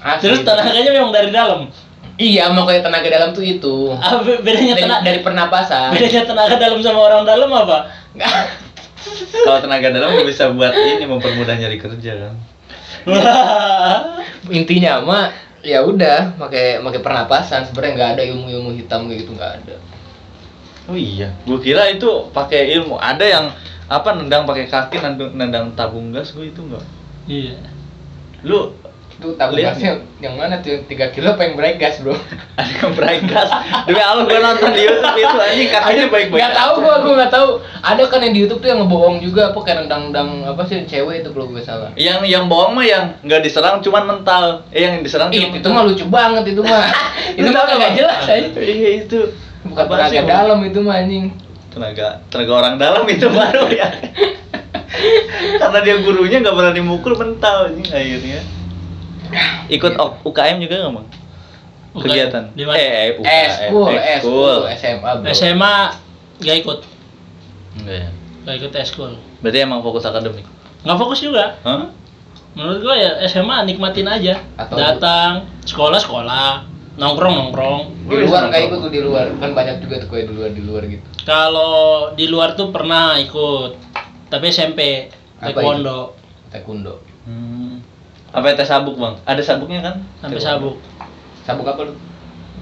Asli. 0.04 0.20
Terus 0.28 0.40
tenaganya 0.44 0.90
memang 0.92 1.10
dari 1.10 1.32
dalam. 1.32 1.72
Iya, 2.14 2.46
mau 2.52 2.62
kayak 2.62 2.86
tenaga 2.86 3.08
dalam 3.10 3.30
tuh 3.32 3.42
itu. 3.42 3.90
Ah, 3.90 4.22
be- 4.22 4.38
bedanya 4.38 4.76
Dari, 4.76 4.84
tenaga 4.86 5.02
dari 5.02 5.18
pernapasan. 5.18 5.90
bedanya 5.90 6.22
tenaga 6.22 6.54
dalam 6.54 6.78
sama 6.78 7.00
orang 7.02 7.22
dalam 7.24 7.50
apa? 7.50 7.90
Kalau 9.44 9.58
tenaga 9.58 9.88
dalam 9.90 10.14
bisa 10.22 10.48
buat 10.48 10.70
ini 10.70 11.04
mempermudah 11.04 11.56
nyari 11.56 11.76
kerja 11.76 12.12
kan. 12.22 12.34
Intinya 14.48 15.00
mah 15.00 15.24
ya 15.64 15.80
udah 15.80 16.36
pakai 16.36 16.78
pakai 16.78 17.00
pernapasan 17.00 17.64
sebenarnya 17.64 17.92
nggak 17.96 18.10
ada 18.16 18.22
ilmu-ilmu 18.28 18.70
hitam 18.76 19.08
kayak 19.08 19.24
gitu 19.24 19.32
nggak 19.34 19.52
ada. 19.60 19.76
Oh 20.84 20.96
iya, 20.96 21.32
gua 21.48 21.58
kira 21.58 21.88
itu 21.88 22.08
pakai 22.30 22.76
ilmu. 22.76 23.00
Ada 23.00 23.24
yang 23.24 23.46
apa 23.84 24.08
nendang 24.14 24.44
pakai 24.44 24.68
kaki 24.68 25.00
nendang, 25.00 25.32
nendang 25.32 25.66
tabung 25.72 26.12
gas 26.12 26.32
gua 26.32 26.44
itu 26.44 26.60
enggak. 26.60 26.84
Iya. 27.24 27.56
Lu 28.44 28.76
Itu 29.24 29.40
tabung 29.40 29.56
Lihat 29.56 29.80
gasnya 29.80 30.04
yang 30.20 30.36
mana 30.36 30.60
tuh 30.60 30.84
3 30.84 31.16
kilo 31.16 31.32
apa 31.32 31.48
yang 31.48 31.56
break 31.56 31.80
gas, 31.80 31.96
Bro? 32.04 32.12
ada 32.60 33.08
yang 33.08 33.24
gas. 33.24 33.48
Demi 33.88 34.00
Allah 34.04 34.24
gua 34.28 34.40
nonton 34.44 34.70
di 34.76 34.84
YouTube 34.84 35.16
itu 35.16 35.36
anjing 35.48 35.68
kakinya 35.72 36.04
baik-baik. 36.12 36.40
Nggak 36.44 36.52
tahu 36.52 36.72
gua, 36.84 36.94
gua 37.00 37.14
nggak 37.24 37.32
tahu. 37.32 37.48
Ada 37.80 38.02
kan 38.12 38.20
yang 38.20 38.32
di 38.36 38.40
YouTube 38.44 38.60
tuh 38.60 38.68
yang 38.68 38.80
ngebohong 38.84 39.16
juga 39.24 39.42
apa 39.48 39.58
kayak 39.64 39.76
nendang-nendang 39.88 40.28
apa 40.44 40.60
sih 40.68 40.84
cewek 40.84 41.24
itu 41.24 41.28
kalau 41.32 41.46
gue 41.48 41.62
salah. 41.64 41.88
Yang 41.96 42.20
yang 42.28 42.44
bohong 42.52 42.76
mah 42.76 42.84
yang 42.84 43.16
nggak 43.24 43.40
diserang 43.40 43.80
cuman 43.80 44.04
mental. 44.04 44.44
Eh 44.68 44.84
yang 44.84 45.00
diserang 45.00 45.32
Ih, 45.32 45.48
cuma 45.48 45.56
itu 45.56 45.68
mah 45.72 45.84
lucu 45.88 46.04
banget 46.12 46.44
itu 46.52 46.60
mah. 46.60 46.84
itu 47.40 47.48
mah 47.48 47.64
kagak 47.64 47.92
jelas 47.96 48.20
aja. 48.28 48.48
Iya 48.60 48.90
itu. 49.08 49.20
Bukan 49.64 49.84
tenaga 49.88 50.20
dalam 50.20 50.58
itu 50.68 50.78
mah 50.84 51.00
anjing. 51.00 51.32
Tenaga 51.72 52.20
tenaga 52.28 52.52
orang 52.52 52.74
dalam 52.76 53.04
itu 53.08 53.24
baru 53.32 53.72
ya. 53.72 53.88
Karena 55.58 55.78
dia 55.80 55.96
gurunya 56.04 56.44
nggak 56.44 56.56
pernah 56.56 56.72
dimukul 56.76 57.16
mental 57.16 57.72
anjing 57.72 57.88
akhirnya. 57.88 58.63
Ikut 59.68 59.92
O- 59.96 60.16
UKM 60.24 60.58
juga 60.58 60.74
nggak 60.80 60.92
bang? 60.92 61.06
Kegiatan? 61.94 62.44
Di 62.52 62.62
mana? 62.66 62.76
Eh, 62.76 62.90
eh, 62.90 63.08
UKM. 63.14 63.30
Eh, 63.30 63.48
school, 63.50 63.90
eh, 63.92 64.18
school, 64.18 64.60
SMA, 64.68 65.10
Bro. 65.14 65.26
SMA 65.30 65.74
gak 66.36 66.56
ikut, 66.58 66.78
Enggak 67.78 67.96
ya. 67.96 68.08
gak 68.42 68.54
ikut 68.58 68.72
eskul. 68.74 69.12
Berarti 69.38 69.58
emang 69.60 69.78
fokus 69.80 70.02
akademik. 70.02 70.42
Nggak 70.82 70.98
fokus 70.98 71.22
juga. 71.22 71.54
Hah? 71.62 71.86
Menurut 72.54 72.82
gua 72.82 72.94
ya 72.94 73.10
SMA 73.24 73.62
nikmatin 73.64 74.06
aja. 74.06 74.42
Atau- 74.54 74.74
Datang, 74.74 75.32
sekolah 75.62 75.98
sekolah, 75.98 76.66
nongkrong 76.94 77.34
nongkrong. 77.34 77.80
Di 78.06 78.26
luar 78.26 78.50
kayak 78.50 78.68
ikut 78.68 78.78
tuh 78.82 78.90
di 78.90 79.00
luar. 79.00 79.30
Kan 79.38 79.54
banyak 79.54 79.78
juga 79.78 80.02
tuh 80.02 80.08
kayak 80.08 80.26
di 80.28 80.34
luar 80.34 80.50
di 80.50 80.62
luar 80.62 80.82
gitu. 80.84 81.06
Kalau 81.22 82.10
di 82.12 82.26
luar 82.26 82.54
tuh 82.54 82.68
pernah 82.68 83.14
ikut, 83.16 83.78
tapi 84.28 84.50
SMP 84.50 85.10
taekwondo 85.38 86.14
Taekwondo. 86.50 86.94
Hmm. 87.24 87.82
Apa 88.34 88.58
tes 88.58 88.66
sabuk 88.66 88.98
bang? 88.98 89.14
Ada 89.22 89.42
sabuknya 89.46 89.78
kan? 89.78 89.96
sampai 90.18 90.42
sabuk. 90.42 90.82
Sabuk 91.46 91.70
apa 91.70 91.86
lu? 91.86 91.94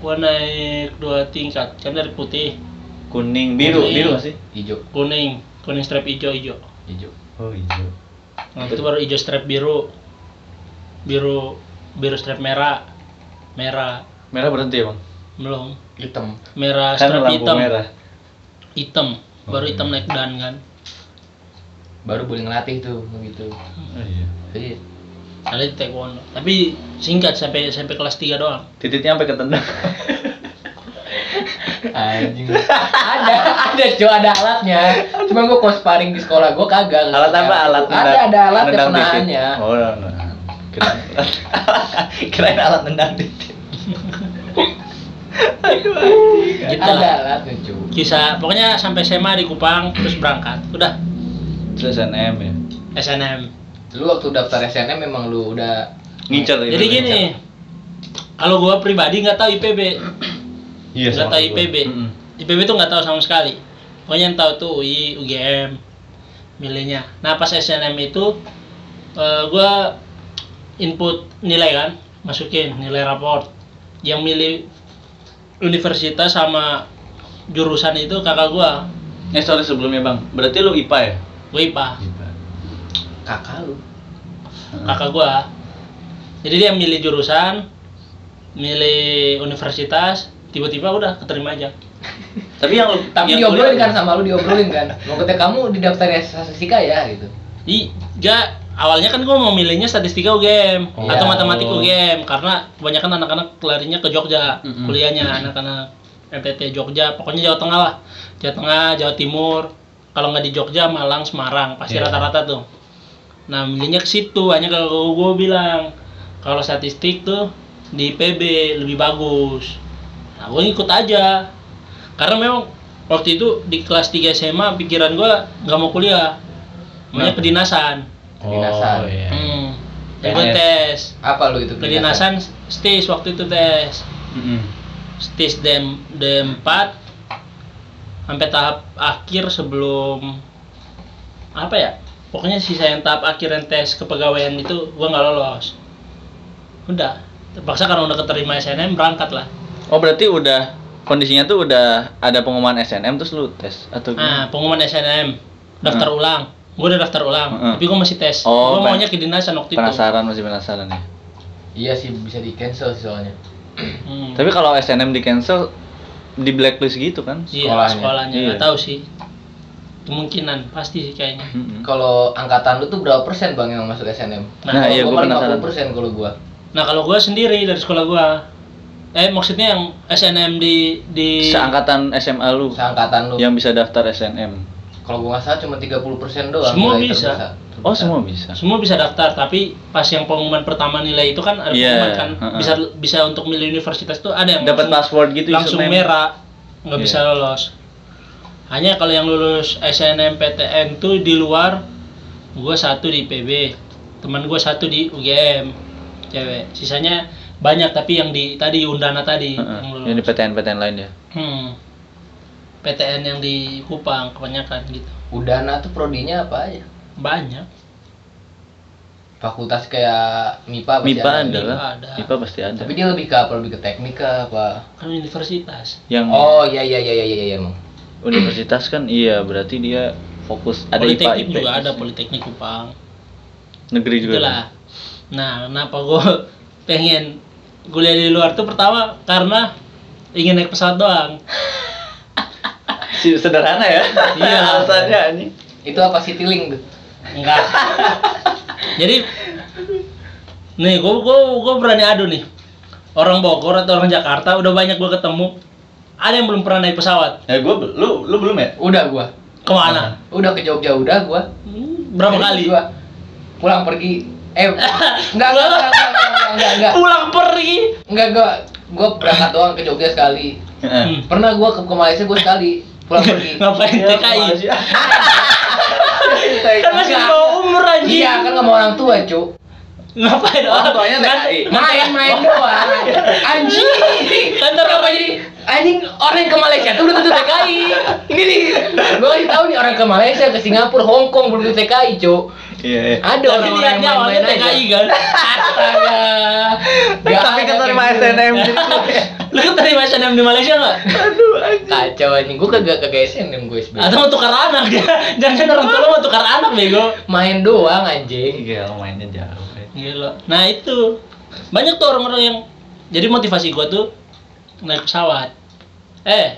Gua 0.04 0.20
naik 0.20 1.00
dua 1.00 1.24
tingkat, 1.32 1.80
kan 1.80 1.96
dari 1.96 2.12
putih, 2.12 2.60
Kuning, 3.08 3.56
biru, 3.56 3.88
Kuning. 3.88 3.96
biru 3.96 4.12
sih? 4.20 4.34
Hijau. 4.52 4.84
kuning, 4.92 5.40
kuning 5.64 5.84
strap 5.84 6.04
hijau 6.04 6.32
hijau. 6.32 6.60
Hijau. 6.84 7.12
Oh 7.40 7.52
hijau. 7.56 7.88
Nah, 8.52 8.68
itu 8.68 8.82
baru 8.84 9.00
hijau 9.00 9.16
strap 9.16 9.48
biru, 9.48 9.88
biru 11.08 11.56
biru 11.96 12.16
strap 12.20 12.36
merah, 12.40 12.84
merah 13.56 14.04
Merah 14.32 14.48
berhenti 14.48 14.80
ya 14.80 14.88
bang? 14.92 14.98
belum, 15.40 15.76
Hitam. 15.96 16.36
merah 16.52 16.96
Kan 17.00 17.08
strap 17.08 17.32
hitam, 17.32 17.56
merah. 17.56 17.86
hitam, 18.76 19.08
baru 19.48 19.64
Oh, 19.64 19.68
hitam 19.72 19.88
iya. 19.88 19.92
naik 19.96 20.06
dan 20.08 20.30
kan. 20.36 20.54
Baru 22.04 22.28
boleh 22.28 22.44
ngelatih 22.44 22.84
tuh 22.84 23.04
begitu. 23.08 23.48
Oh 23.48 24.04
iya. 24.04 24.26
Iya. 24.52 24.76
Ada 25.42 25.64
di 25.66 25.74
taekwondo, 25.74 26.22
tapi 26.30 26.78
singkat 27.02 27.34
sampai 27.34 27.66
sampai 27.74 27.98
kelas 27.98 28.14
3 28.14 28.38
doang. 28.38 28.62
Titiknya 28.78 29.18
sampai 29.18 29.26
ketendang. 29.26 29.64
Anjing. 31.92 32.46
ada, 32.46 33.34
ada 33.74 33.84
cuy, 33.98 34.06
ada 34.06 34.30
alatnya. 34.38 34.82
Cuma 35.26 35.50
gua 35.50 35.58
kalau 35.58 35.74
sparring 35.74 36.14
di 36.14 36.22
sekolah 36.22 36.54
gua 36.54 36.66
kagak. 36.70 37.10
alat 37.10 37.34
apa? 37.34 37.54
Alat 37.68 37.84
Ada, 37.90 38.10
ada 38.30 38.70
titik. 38.70 38.86
penahannya. 38.86 39.46
Oh, 39.58 39.74
no, 39.74 39.88
no. 39.98 40.08
Kirain, 40.72 40.98
kirain 42.32 42.58
alat 42.62 42.82
nendang 42.86 43.18
titik. 43.18 43.52
Aduh. 45.66 45.94
Gitu 46.70 46.80
Ada 46.86 47.08
alatnya 47.18 47.54
cuy. 47.66 47.90
Kisah, 47.90 48.38
pokoknya 48.38 48.78
sampai 48.78 49.02
SMA 49.02 49.42
di 49.42 49.44
Kupang 49.50 49.90
terus 49.92 50.14
berangkat. 50.16 50.62
Udah 50.70 50.96
Terus 51.76 51.98
SNM 51.98 52.34
ya. 52.38 52.52
SNM. 53.00 53.40
Lu 53.92 54.08
waktu 54.08 54.32
daftar 54.32 54.64
SNM 54.68 55.04
memang 55.08 55.28
lu 55.28 55.52
udah 55.52 56.02
Ngincer 56.30 56.58
ya. 56.64 56.70
Jadi 56.78 56.86
gini, 56.86 57.18
kalau 58.38 58.62
gua 58.62 58.78
pribadi 58.78 59.20
nggak 59.20 59.36
tahu 59.36 59.58
IPB, 59.58 59.80
Iya, 60.96 61.08
nggak 61.12 61.28
sama 61.28 61.32
tahu. 61.36 61.44
IPB. 61.52 61.74
Mm-mm. 61.88 62.08
IPB 62.40 62.58
tuh 62.68 62.74
nggak 62.78 62.90
tahu 62.92 63.02
sama 63.04 63.20
sekali. 63.20 63.58
Pokoknya 64.06 64.24
yang 64.32 64.36
tahu 64.38 64.50
tuh 64.60 64.70
UI, 64.82 65.18
UGM, 65.20 65.76
milihnya. 66.62 67.04
Nah 67.20 67.36
pas 67.36 67.50
SNM 67.50 67.96
itu 67.98 68.38
eh, 69.18 69.42
gua 69.50 70.00
input 70.80 71.28
nilai 71.44 71.70
kan, 71.74 71.90
masukin 72.24 72.78
nilai 72.78 73.04
raport. 73.04 73.50
Yang 74.02 74.20
milih 74.24 74.52
universitas 75.62 76.34
sama 76.34 76.90
jurusan 77.50 77.94
itu 77.98 78.18
kakak 78.22 78.50
gua, 78.50 78.86
Eh 79.32 79.40
sorry 79.40 79.64
sebelumnya 79.64 80.04
bang, 80.04 80.18
berarti 80.36 80.60
lu 80.60 80.76
IPA 80.76 80.98
ya? 81.00 81.14
gua 81.48 81.60
IPA, 81.62 81.86
IPA. 82.04 82.21
Kakak 83.22 83.64
lu. 83.64 83.74
kakak 84.84 85.08
gua. 85.10 85.46
Jadi 86.42 86.56
dia 86.58 86.70
milih 86.72 86.98
jurusan, 87.00 87.70
milih 88.52 89.40
universitas, 89.40 90.28
tiba-tiba 90.50 90.90
udah 90.90 91.16
keterima 91.16 91.52
aja. 91.52 91.70
Tapi 92.60 92.74
yang 92.74 92.90
Tapi 93.14 93.32
yang 93.32 93.46
diobrolin 93.46 93.74
kuliah- 93.74 93.82
kan 93.84 93.90
sama 93.94 94.18
lu 94.18 94.22
diobrolin 94.24 94.68
kan. 94.68 94.86
Maksudnya 94.98 95.36
kamu 95.36 95.58
di 95.70 95.78
daftar 95.78 96.08
statistika 96.18 96.78
ya 96.78 97.06
gitu. 97.08 97.26
Gak 98.18 98.44
awalnya 98.74 99.08
kan 99.08 99.22
gue 99.22 99.30
mau 99.32 99.52
milihnya 99.52 99.86
statistika 99.86 100.32
UGM 100.32 100.96
Oh. 100.96 101.06
atau 101.06 101.24
matematik 101.24 101.68
UGM 101.68 102.24
karena 102.24 102.66
kebanyakan 102.74 103.10
anak-anak 103.14 103.48
larinya 103.60 103.98
ke 103.98 104.08
Jogja 104.08 104.58
Mm-mm. 104.60 104.88
kuliahnya 104.88 105.22
anak-anak 105.22 105.92
MTT 106.32 106.72
Jogja 106.72 107.14
pokoknya 107.14 107.46
Jawa 107.46 107.58
Tengah 107.60 107.78
lah 107.78 107.94
Jawa 108.40 108.54
Tengah 108.56 108.84
Jawa 108.96 109.12
Timur 109.14 109.62
kalau 110.10 110.32
nggak 110.32 110.42
di 110.42 110.50
Jogja 110.50 110.88
Malang 110.88 111.22
Semarang 111.22 111.76
pasti 111.76 112.00
Iya. 112.00 112.08
rata-rata 112.08 112.42
tuh 112.42 112.60
nah 113.52 113.68
milihnya 113.68 114.00
ke 114.00 114.08
situ 114.08 114.48
hanya 114.48 114.72
kalau 114.72 115.12
gue 115.12 115.44
bilang 115.44 115.92
kalau 116.40 116.64
statistik 116.64 117.20
tuh 117.20 117.52
di 117.92 118.16
PB 118.16 118.40
lebih 118.80 118.96
bagus 118.96 119.76
nah 120.40 120.48
gue 120.48 120.72
ngikut 120.72 120.88
aja 120.88 121.52
karena 122.16 122.36
memang 122.40 122.72
waktu 123.12 123.36
itu 123.36 123.60
di 123.68 123.84
kelas 123.84 124.08
3 124.08 124.32
SMA 124.32 124.80
pikiran 124.80 125.12
gue 125.12 125.32
nggak 125.68 125.78
mau 125.78 125.92
kuliah 125.92 126.40
maunya 127.12 127.36
kedinasan 127.36 128.08
Kedinasan. 128.42 128.98
Oh, 128.98 129.06
iya. 129.06 129.30
hmm. 129.30 129.64
Ya, 130.18 130.34
Ikut 130.34 130.46
ya. 130.50 130.54
tes 130.54 130.98
Apa 131.22 131.54
lu 131.54 131.62
itu? 131.62 131.78
kedinasan 131.78 132.42
stis 132.66 133.06
waktu 133.06 133.38
itu 133.38 133.46
tes 133.46 134.02
Mm-mm. 134.34 134.58
stis 135.20 135.62
D, 135.62 135.66
D4 136.18 136.66
sampai 138.26 138.48
tahap 138.50 138.86
akhir 138.94 139.50
sebelum 139.50 140.38
apa 141.52 141.74
ya 141.76 141.90
pokoknya 142.32 142.58
sisa 142.58 142.88
yang 142.88 143.00
tahap 143.00 143.22
akhir 143.26 143.48
yang 143.50 143.66
tes 143.66 143.94
kepegawaian 143.94 144.56
itu 144.56 144.90
gua 144.92 145.06
nggak 145.06 145.22
lolos 145.22 145.76
udah 146.84 147.22
terpaksa 147.52 147.84
karena 147.84 148.02
udah 148.04 148.16
keterima 148.18 148.56
SNM 148.56 148.96
berangkat 148.96 149.30
lah 149.30 149.46
Oh 149.86 150.00
berarti 150.00 150.24
udah 150.24 150.72
kondisinya 151.04 151.44
tuh 151.44 151.62
udah 151.62 152.16
ada 152.16 152.40
pengumuman 152.40 152.80
SNM 152.80 153.14
terus 153.14 153.30
lu 153.30 153.52
tes 153.52 153.84
atau 153.88 154.12
nah 154.12 154.16
gimana? 154.16 154.48
pengumuman 154.48 154.80
SNM 154.80 155.28
daftar 155.78 156.08
ulang 156.10 156.42
gua 156.72 156.86
udah 156.88 157.00
daftar 157.00 157.22
ulang 157.22 157.50
Heeh. 157.52 157.72
tapi 157.76 157.84
gua 157.84 157.98
masih 158.00 158.16
tes 158.16 158.42
Oh, 158.42 158.72
gua 158.72 158.80
pen- 158.80 158.96
maunya 158.96 159.06
kedinasan 159.06 159.52
waktu 159.54 159.76
itu 159.76 159.78
penasaran 159.78 160.24
masih 160.24 160.42
penasaran 160.42 160.88
ya. 160.88 161.00
Iya 161.72 161.92
sih 161.92 162.12
bisa 162.14 162.36
di 162.38 162.52
cancel 162.52 162.92
sih 162.92 163.04
soalnya. 163.04 163.32
Hmm. 164.04 164.32
Tapi 164.32 164.48
kalau 164.48 164.72
SNM 164.74 165.08
di 165.10 165.20
cancel 165.20 165.72
di 166.34 166.48
blacklist 166.50 166.96
gitu 166.96 167.20
kan? 167.22 167.44
iya 167.46 167.68
sekolahnya. 167.68 167.92
sekolahnya 167.94 168.36
nggak 168.38 168.56
Iya. 168.56 168.64
tahu 168.64 168.74
sih 168.76 168.98
kemungkinan 170.02 170.70
pasti 170.70 170.98
sih 171.00 171.12
kayaknya 171.12 171.46
Mm-mm. 171.48 171.80
Kalau 171.80 172.32
angkatan 172.32 172.78
lu 172.78 172.86
tuh 172.86 172.98
berapa 172.98 173.22
persen 173.22 173.52
bang 173.52 173.70
yang 173.72 173.86
masuk 173.86 174.04
SNM? 174.04 174.42
Nah, 174.62 174.86
iya, 174.86 175.02
gua 175.02 175.12
gua 175.12 175.22
penasaran. 175.24 175.56
50 175.56 175.64
persen 175.64 175.86
kalau 175.92 176.10
gua. 176.10 176.30
Nah 176.72 176.82
kalau 176.82 177.02
gue 177.04 177.18
sendiri 177.18 177.62
dari 177.62 177.76
sekolah 177.76 178.02
gue, 178.02 178.26
eh 179.14 179.28
maksudnya 179.28 179.66
yang 179.70 179.82
SNM 180.06 180.56
di 180.56 180.76
di 181.06 181.30
Seangkatan 181.46 182.10
SMA 182.16 182.48
lu 182.50 182.72
Seangkatan 182.72 183.28
lu. 183.28 183.34
yang 183.36 183.52
bisa 183.52 183.70
daftar 183.70 184.08
SNM. 184.08 184.56
Kalau 185.02 185.20
gua 185.20 185.36
nggak 185.36 185.42
salah 185.44 185.58
cuma 185.58 185.76
30 185.76 185.92
persen 186.16 186.48
doang. 186.48 186.72
Semua 186.72 186.96
bisa. 186.96 187.30
terbesar. 187.30 187.50
Oh 187.82 187.90
semua 187.92 188.22
bisa. 188.22 188.54
semua 188.54 188.78
bisa 188.78 188.94
daftar, 188.94 189.32
tapi 189.32 189.74
pas 189.90 190.06
yang 190.06 190.24
pengumuman 190.24 190.62
pertama 190.62 190.98
nilai 190.98 191.30
itu 191.30 191.40
kan 191.40 191.58
ada 191.58 191.70
Iya, 191.70 191.98
pengumuman 191.98 192.12
kan 192.14 192.30
heeh. 192.36 192.56
bisa 192.56 192.72
bisa 192.96 193.18
untuk 193.22 193.44
milih 193.44 193.70
universitas 193.70 194.16
tuh 194.16 194.30
ada 194.30 194.46
yang 194.48 194.62
Dapat 194.62 194.86
password 194.88 195.34
gitu 195.34 195.50
langsung 195.50 195.76
username. 195.76 195.98
merah, 195.98 196.38
nggak 196.82 196.94
Iya. 196.96 197.04
bisa 197.04 197.18
lolos. 197.22 197.62
Hanya 198.72 198.96
kalau 198.96 199.12
yang 199.12 199.28
lulus 199.28 199.76
SNMPTN 199.84 200.96
tuh 200.96 201.20
di 201.20 201.36
luar, 201.36 201.84
gue 202.56 202.72
satu 202.72 203.12
di 203.12 203.28
PB, 203.28 203.76
teman 204.24 204.48
gue 204.48 204.56
satu 204.56 204.88
di 204.88 205.12
UGM, 205.12 205.76
cewek. 206.32 206.72
Sisanya 206.72 207.28
banyak 207.60 207.92
tapi 207.92 208.16
yang 208.16 208.32
di 208.32 208.56
tadi 208.56 208.88
Undana 208.88 209.20
tadi 209.28 209.60
yang 209.60 209.92
lulus. 209.92 210.08
Yang 210.08 210.16
di 210.16 210.24
PTN-PTN 210.24 210.78
lain 210.80 210.94
ya. 211.04 211.08
Hmm. 211.36 211.76
PTN 212.80 213.20
yang 213.28 213.38
di 213.44 213.84
Kupang 213.84 214.32
kebanyakan 214.32 214.88
gitu. 214.88 215.10
Udana 215.36 215.84
tuh 215.84 215.92
prodinya 215.92 216.48
apa 216.48 216.72
aja? 216.72 216.82
Banyak. 217.20 217.68
Fakultas 219.36 219.84
kayak 219.84 220.64
MIPA 220.64 221.02
pasti 221.02 221.08
MIPA 221.12 221.30
ada. 221.30 221.60
ada. 221.92 222.10
MIPA 222.16 222.34
pasti 222.40 222.60
ada. 222.64 222.78
Tapi 222.80 222.92
dia 222.96 223.06
lebih 223.12 223.28
ke 223.28 223.36
apa? 223.36 223.52
Lebih 223.60 223.76
ke 223.76 223.80
teknik 223.84 224.16
apa? 224.16 224.88
Kan 224.96 225.12
universitas. 225.12 226.00
Yang 226.08 226.32
Oh 226.32 226.64
iya 226.64 226.80
iya 226.80 226.98
iya 227.04 227.12
iya 227.20 227.26
iya 227.28 227.44
iya 227.52 227.56
emang. 227.60 227.91
Universitas 228.22 228.86
kan 228.86 229.10
iya 229.10 229.42
berarti 229.42 229.82
dia 229.82 230.14
fokus 230.46 230.86
ada 230.90 231.06
IPA 231.06 231.10
Politeknik 231.10 231.46
IPS. 231.46 231.54
juga 231.54 231.70
ada 231.72 231.90
Politeknik 231.94 232.42
Kupang. 232.42 232.86
Negeri 233.92 234.16
juga. 234.24 234.32
Itulah. 234.38 234.62
Nah, 235.32 235.52
kenapa 235.68 235.96
gue 236.02 236.24
pengen 236.88 237.24
kuliah 237.90 238.14
di 238.14 238.28
luar 238.30 238.54
tuh 238.54 238.66
pertama 238.66 239.18
karena 239.26 239.74
ingin 240.32 240.58
naik 240.58 240.70
pesawat 240.72 240.96
doang. 240.98 241.32
Si 243.22 243.38
sederhana 243.38 243.86
ya. 243.86 244.02
Iya. 244.34 244.58
Alasannya 244.82 245.20
ini. 245.36 245.46
Itu 245.86 246.00
apa 246.02 246.18
Citylink 246.18 246.74
tuh? 246.74 246.80
Enggak. 247.38 247.60
Jadi 248.98 249.22
nih 250.80 250.96
gue 250.98 251.14
gue 251.22 251.38
gue 251.62 251.74
berani 251.78 252.02
adu 252.02 252.26
nih. 252.26 252.42
Orang 253.14 253.44
Bogor 253.44 253.78
atau 253.78 254.00
orang 254.00 254.10
Jakarta 254.10 254.58
udah 254.58 254.72
banyak 254.74 254.98
gue 254.98 255.10
ketemu. 255.12 255.54
Ada 256.22 256.34
yang 256.38 256.46
belum 256.46 256.62
pernah 256.62 256.80
naik 256.80 256.94
pesawat. 256.94 257.42
Ya 257.44 257.58
gua 257.58 257.82
lu 257.82 258.22
lu 258.24 258.36
belum 258.38 258.54
ya? 258.54 258.78
Udah 258.78 259.10
gua. 259.10 259.34
Ke 259.62 259.72
mana? 259.74 260.22
Udah 260.30 260.54
ke 260.54 260.62
Jogja 260.62 260.94
udah 260.94 261.26
gua. 261.26 261.50
Hmm, 261.66 262.14
Berapa 262.14 262.34
Jadi 262.34 262.44
kali? 262.44 262.62
Gua 262.68 262.82
pulang 263.58 263.82
pergi. 263.82 264.12
Eh, 264.52 264.66
enggak 265.34 265.48
enggak 265.50 265.66
enggak 265.66 265.82
enggak 265.82 265.88
enggak 265.90 266.50
enggak 266.52 266.70
enggak. 266.72 266.92
Pulang 266.94 267.24
pergi. 267.28 267.74
Enggak 268.06 268.28
gua 268.30 268.48
gua 268.92 269.08
berangkat 269.18 269.50
doang 269.50 269.72
ke 269.74 269.82
Jogja 269.82 270.08
sekali. 270.08 270.62
Heeh. 270.78 271.04
Hmm. 271.04 271.18
Pernah 271.26 271.50
gua 271.54 271.74
ke, 271.74 271.80
ke 271.82 271.94
Malaysia 271.94 272.22
gua 272.22 272.38
sekali 272.38 272.70
pulang 273.02 273.24
pergi. 273.24 273.50
Ngapain 273.60 273.92
Ya, 273.92 274.06
TKI? 274.08 274.46
Kan 276.62 276.92
masih 276.92 277.14
Enggak. 277.14 277.28
bawa 277.28 277.46
umur 277.58 277.82
anjing. 277.82 278.18
Iya 278.18 278.32
kan 278.40 278.52
sama 278.54 278.70
orang 278.72 278.92
tua, 278.94 279.14
Cuk. 279.24 279.46
Ngapain 280.12 280.64
Orang 280.64 280.92
tuanya 280.92 281.18
Kan- 281.18 281.40
TKI. 281.42 281.58
Main-main 281.66 282.36
doang. 282.38 282.88
Anjing. 283.42 284.46
Kan 284.56 284.70
ntar 284.72 284.84
Kenapa 284.84 285.08
jadi 285.08 285.28
anjing 285.62 285.98
orang 286.02 286.38
yang 286.38 286.50
ke 286.50 286.58
Malaysia 286.58 286.90
tuh 286.92 287.02
belum 287.02 287.16
tentu 287.16 287.32
TKI. 287.32 287.78
Ini 288.28 288.42
nih. 288.42 288.60
Gua 289.16 289.28
kasih 289.32 289.48
tahu 289.48 289.62
nih 289.66 289.76
orang 289.76 289.94
ke 289.94 290.04
Malaysia, 290.04 290.46
ke 290.48 290.58
Singapura, 290.58 291.00
Hong 291.02 291.28
Kong 291.28 291.48
belum 291.48 291.62
tentu 291.66 291.80
TKI, 291.80 292.12
Cuk. 292.18 292.42
Iya, 292.82 293.00
iya. 293.00 293.16
Ada 293.22 293.46
orang-orang 293.48 293.96
yang 293.96 294.16
main-main 294.20 294.42
aja. 294.42 294.68
TKI 294.68 294.82
kan. 294.86 295.06
Astaga. 295.08 296.20
Gak 297.22 297.40
Tapi 297.40 297.60
keterima 297.64 298.02
gitu. 298.04 298.20
SNM. 298.20 298.54
Lu 299.48 299.60
kan 299.62 299.74
tadi 299.74 299.90
SNM 299.94 300.32
di 300.34 300.42
Malaysia 300.42 300.74
nggak? 300.74 300.96
Aduh, 301.06 301.52
anjing. 301.62 301.88
Kacau 301.88 302.30
anjing, 302.34 302.56
gua 302.58 302.68
kagak 302.70 302.98
kagak 303.00 303.22
SNM 303.24 303.62
gue 303.64 303.80
SB. 303.80 303.94
Atau 303.96 304.16
mau 304.18 304.28
tukar 304.28 304.50
anak 304.50 304.84
dia? 304.92 305.04
Jangan 305.38 305.72
orang 305.72 305.86
tua 305.88 306.06
mau 306.06 306.20
tukar 306.20 306.42
anak 306.42 306.74
bego. 306.74 307.16
Main 307.26 307.62
doang 307.62 308.02
anjing. 308.02 308.60
Iya, 308.60 308.90
mainnya 308.92 309.24
jauh. 309.30 309.71
Gila. 309.92 310.40
Nah 310.48 310.62
itu 310.66 311.20
banyak 311.68 312.00
tuh 312.00 312.06
orang-orang 312.08 312.40
yang 312.42 312.56
jadi 313.12 313.28
motivasi 313.28 313.70
gua 313.70 313.86
tuh 313.86 314.12
naik 314.80 315.04
pesawat. 315.04 315.52
Eh, 316.24 316.56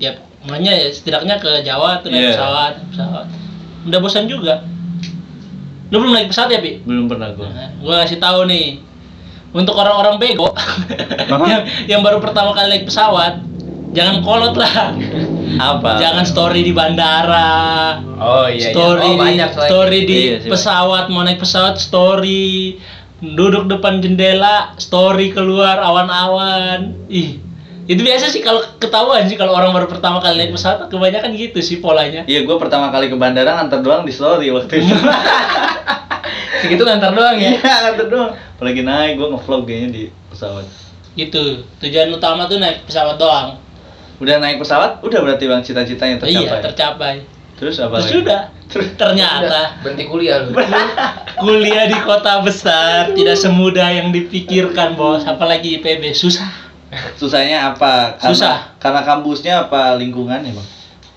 ya 0.00 0.16
mulanya 0.46 0.72
ya 0.72 0.88
setidaknya 0.88 1.36
ke 1.36 1.60
Jawa 1.60 2.00
tuh 2.00 2.08
naik 2.08 2.22
Iya. 2.24 2.32
pesawat, 2.38 2.74
pesawat. 2.94 3.26
Udah 3.84 3.98
bosan 4.00 4.26
juga. 4.26 4.64
Lu 5.92 6.02
belum 6.02 6.14
naik 6.14 6.32
pesawat 6.32 6.50
ya, 6.50 6.60
Pi? 6.62 6.82
Belum 6.82 7.06
pernah 7.06 7.30
gua. 7.36 7.46
Nah, 7.52 7.68
gua 7.78 7.94
kasih 8.02 8.18
tahu 8.18 8.48
nih. 8.48 8.80
Untuk 9.56 9.72
orang-orang 9.72 10.20
bego 10.20 10.52
yang, 11.48 11.64
yang 11.88 12.00
baru 12.04 12.20
pertama 12.20 12.52
kali 12.52 12.68
naik 12.68 12.84
pesawat, 12.84 13.40
jangan 13.96 14.20
kolot 14.20 14.54
lah. 14.54 14.92
Apa? 15.56 15.96
Jangan 15.96 16.22
story 16.22 16.60
di 16.60 16.70
bandara. 16.70 17.96
Oh 18.14 18.44
iya 18.44 18.70
story 18.70 19.08
Oh, 19.08 19.16
banyak 19.16 19.50
soalnya. 19.50 19.66
story 19.66 19.98
di 20.04 20.18
Iya 20.36 20.36
pesawat 20.46 21.08
mau 21.08 21.24
naik 21.24 21.40
pesawat 21.40 21.76
story 21.76 22.76
duduk 23.16 23.64
depan 23.66 23.98
jendela 23.98 24.76
story 24.76 25.32
keluar 25.32 25.80
awan-awan 25.80 26.92
ih 27.08 27.40
itu 27.86 28.02
biasa 28.02 28.28
sih 28.28 28.42
kalau 28.42 28.60
ketahuan 28.76 29.24
sih 29.24 29.34
kalau 29.34 29.54
orang 29.54 29.72
baru 29.72 29.86
pertama 29.86 30.20
kali 30.20 30.36
naik 30.36 30.52
pesawat 30.52 30.84
kebanyakan 30.86 31.32
gitu 31.32 31.56
sih 31.58 31.78
polanya 31.78 32.26
Iya, 32.26 32.44
gua 32.44 32.58
pertama 32.58 32.90
kali 32.90 33.08
ke 33.08 33.16
bandara 33.16 33.56
nganter 33.56 33.80
doang 33.80 34.02
di 34.02 34.12
story 34.12 34.50
waktu 34.50 34.82
itu. 34.82 34.92
Segitu 36.60 36.82
ngantar 36.82 37.12
doang 37.12 37.36
ya. 37.36 37.50
Iya, 37.54 37.74
nganter 37.86 38.06
doang. 38.08 38.32
Apalagi 38.56 38.80
naik 38.82 39.12
gua 39.16 39.28
ngevlog 39.32 39.62
kayaknya 39.64 39.88
di 39.90 40.02
pesawat. 40.28 40.66
gitu 41.16 41.64
tujuan 41.80 42.12
utama 42.12 42.44
tuh 42.44 42.60
naik 42.60 42.84
pesawat 42.84 43.16
doang 43.16 43.56
Udah 44.16 44.36
naik 44.36 44.58
pesawat, 44.58 45.00
udah 45.00 45.20
berarti 45.20 45.44
Bang 45.44 45.60
cita-citanya 45.60 46.16
tercapai. 46.16 46.40
iya 46.40 46.52
tercapai 46.58 47.14
Terus 47.56 47.76
apa 47.78 47.96
lagi? 47.98 48.12
sudah 48.12 48.40
ternyata 48.68 49.80
Berhenti 49.80 50.04
kuliah 50.04 50.40
lu. 50.40 50.52
kuliah 51.42 51.84
di 51.84 51.98
kota 52.00 52.40
besar 52.40 53.12
tidak 53.12 53.34
semudah 53.34 53.88
yang 53.90 54.08
dipikirkan 54.10 54.92
bos 54.92 55.24
apalagi 55.24 55.76
IPB 55.76 56.12
susah 56.12 56.48
Susahnya 57.14 57.66
apa? 57.68 58.14
Karena, 58.16 58.30
Susah. 58.30 58.56
Karena 58.78 59.02
kampusnya 59.02 59.66
apa 59.66 59.96
lingkungannya, 59.96 60.54
Bang? 60.54 60.68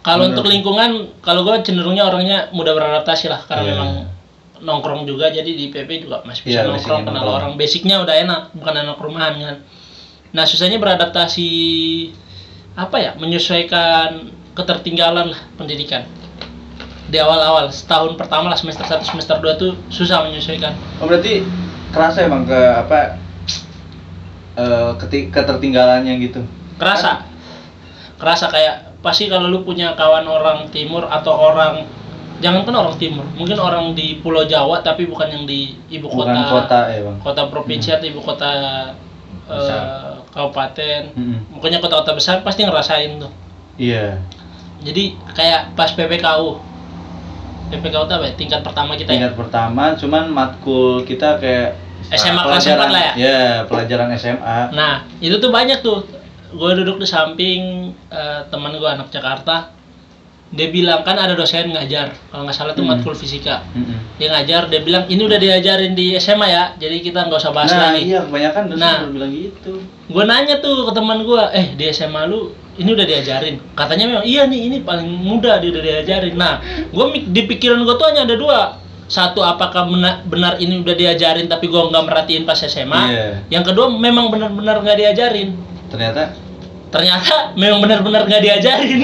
Kalau 0.02 0.26
untuk 0.26 0.44
lingkungan, 0.44 0.92
kalau 1.22 1.46
gue 1.46 1.56
cenderungnya 1.62 2.04
orangnya 2.04 2.50
mudah 2.50 2.74
beradaptasi 2.74 3.30
lah, 3.30 3.46
karena 3.46 3.64
Iya. 3.64 3.72
memang 3.72 3.90
nongkrong 4.60 5.06
juga, 5.06 5.30
jadi 5.30 5.46
di 5.46 5.70
PP 5.70 6.04
juga 6.04 6.26
masih 6.26 6.42
bisa 6.42 6.60
Iya, 6.60 6.74
nongkrong, 6.74 7.06
kenal 7.06 7.22
nongkrong. 7.22 7.38
orang. 7.38 7.52
Basicnya 7.56 8.02
udah 8.02 8.16
enak, 8.18 8.42
bukan 8.52 8.76
anak 8.76 8.98
rumahan 8.98 9.34
kan. 9.38 9.56
Nah 10.32 10.44
susahnya 10.44 10.82
beradaptasi 10.82 11.48
apa 12.80 12.96
ya, 12.96 13.12
menyesuaikan 13.20 14.32
ketertinggalan 14.56 15.36
lah 15.36 15.42
pendidikan. 15.60 16.08
Di 17.10 17.18
awal-awal, 17.20 17.68
setahun 17.74 18.16
pertama 18.16 18.54
lah 18.54 18.56
semester 18.56 18.86
1, 18.88 19.04
semester 19.04 19.36
2 19.42 19.60
tuh 19.60 19.72
susah 19.92 20.24
menyesuaikan. 20.24 20.72
Oh, 21.04 21.10
berarti 21.10 21.44
kerasa 21.92 22.24
emang 22.24 22.46
ke 22.48 22.56
apa 22.56 23.18
eh 24.56 24.92
keti- 25.02 25.28
ketertinggalannya 25.34 26.14
gitu. 26.22 26.46
Kerasa, 26.80 27.28
kerasa 28.22 28.46
kayak 28.48 28.96
pasti 29.04 29.28
kalau 29.28 29.48
lu 29.52 29.64
punya 29.64 29.96
kawan 29.96 30.28
orang 30.28 30.68
timur 30.72 31.08
atau 31.08 31.34
orang 31.34 31.88
jangankan 32.40 32.76
orang 32.76 32.96
timur, 32.96 33.26
mungkin 33.36 33.60
orang 33.60 33.92
di 33.96 34.20
Pulau 34.24 34.48
Jawa 34.48 34.80
tapi 34.80 35.04
bukan 35.08 35.28
yang 35.28 35.44
di 35.44 35.76
ibu 35.92 36.08
kota, 36.08 36.32
Bukan 36.32 36.44
kota 36.48 36.80
ya, 36.88 37.00
Bang. 37.04 37.18
kota 37.20 37.42
provinsi 37.52 37.90
atau 37.92 38.08
ibu 38.08 38.22
kota 38.24 38.48
eh. 39.50 40.19
Kabupaten, 40.30 41.02
Mm-mm. 41.14 41.38
pokoknya 41.54 41.80
kota-kota 41.80 42.14
besar 42.14 42.42
pasti 42.42 42.62
ngerasain 42.62 43.18
tuh. 43.18 43.32
Iya. 43.76 44.22
Jadi 44.80 45.18
kayak 45.34 45.74
pas 45.74 45.92
PPKU, 45.92 46.60
PPKU 47.70 48.04
itu 48.04 48.14
apa 48.14 48.26
ya? 48.26 48.34
Tingkat 48.34 48.62
pertama 48.62 48.94
kita 48.94 49.10
ya. 49.10 49.16
Tingkat 49.18 49.34
pertama 49.36 49.84
cuman 49.94 50.24
matkul 50.28 51.04
kita 51.04 51.38
kayak 51.38 51.76
SMA 52.10 52.42
kelas 52.42 52.64
pelajaran- 52.64 52.90
4 52.90 52.96
lah 52.96 53.02
ya? 53.02 53.14
Ya, 53.16 53.40
pelajaran 53.66 54.08
SMA. 54.16 54.60
Nah 54.72 54.94
itu 55.20 55.36
tuh 55.38 55.50
banyak 55.50 55.82
tuh. 55.82 56.06
Gue 56.50 56.72
duduk 56.74 56.98
di 56.98 57.06
samping 57.06 57.62
eh, 58.10 58.42
teman 58.48 58.74
gue 58.74 58.90
anak 58.90 59.10
Jakarta. 59.10 59.70
Dia 60.50 60.68
bilang 60.68 61.06
kan 61.06 61.14
ada 61.14 61.38
dosen 61.38 61.70
ngajar, 61.70 62.10
kalau 62.28 62.42
nggak 62.42 62.58
salah 62.58 62.74
tuh 62.74 62.82
Hmm. 62.82 62.98
matkul 62.98 63.14
fisika. 63.14 63.62
Mm-mm. 63.70 64.18
Dia 64.18 64.34
ngajar, 64.34 64.66
dia 64.66 64.82
bilang 64.82 65.06
ini 65.06 65.22
udah 65.22 65.38
diajarin 65.38 65.94
di 65.94 66.18
SMA 66.18 66.48
ya, 66.48 66.64
jadi 66.76 66.98
kita 67.00 67.24
nggak 67.24 67.38
usah 67.38 67.54
bahas 67.54 67.70
Nah, 67.70 67.94
lagi. 67.94 68.10
iya 68.10 68.26
kebanyakan 68.26 68.64
dosen 68.68 68.82
Nah. 68.82 68.98
bilang 69.08 69.30
gitu. 69.30 69.74
Gue 70.08 70.24
nanya 70.26 70.58
tuh 70.58 70.90
ke 70.90 70.92
teman 70.92 71.22
gue, 71.22 71.42
eh 71.54 71.66
di 71.72 71.86
SMA 71.88 72.26
lu 72.26 72.50
ini 72.76 72.90
udah 72.90 73.06
diajarin. 73.06 73.62
Katanya 73.72 74.06
memang 74.08 74.26
iya 74.26 74.44
nih 74.44 74.62
ini 74.66 74.78
paling 74.82 75.06
mudah 75.06 75.62
dia 75.62 75.70
udah 75.70 75.84
diajarin. 75.86 76.34
Nah, 76.34 76.58
gue 76.88 77.06
di 77.24 77.42
pikiran 77.46 77.78
gue 77.80 77.94
tuh 77.94 78.08
hanya 78.08 78.26
ada 78.26 78.34
dua. 78.34 78.60
Satu 79.06 79.42
apakah 79.42 79.86
benar, 79.86 80.22
benar 80.24 80.58
ini 80.58 80.80
udah 80.80 80.94
diajarin 80.94 81.46
tapi 81.46 81.66
gue 81.66 81.78
nggak 81.80 82.04
merhatiin 82.04 82.44
pas 82.44 82.58
SMA. 82.58 83.02
Iya. 83.06 83.26
Yang 83.52 83.70
kedua 83.70 83.86
memang 83.92 84.30
benar-benar 84.30 84.82
nggak 84.82 84.98
diajarin. 84.98 85.54
Ternyata 85.88 86.34
Ternyata 86.90 87.54
memang 87.54 87.80
benar-benar 87.80 88.26
nggak 88.26 88.42
diajarin. 88.42 89.02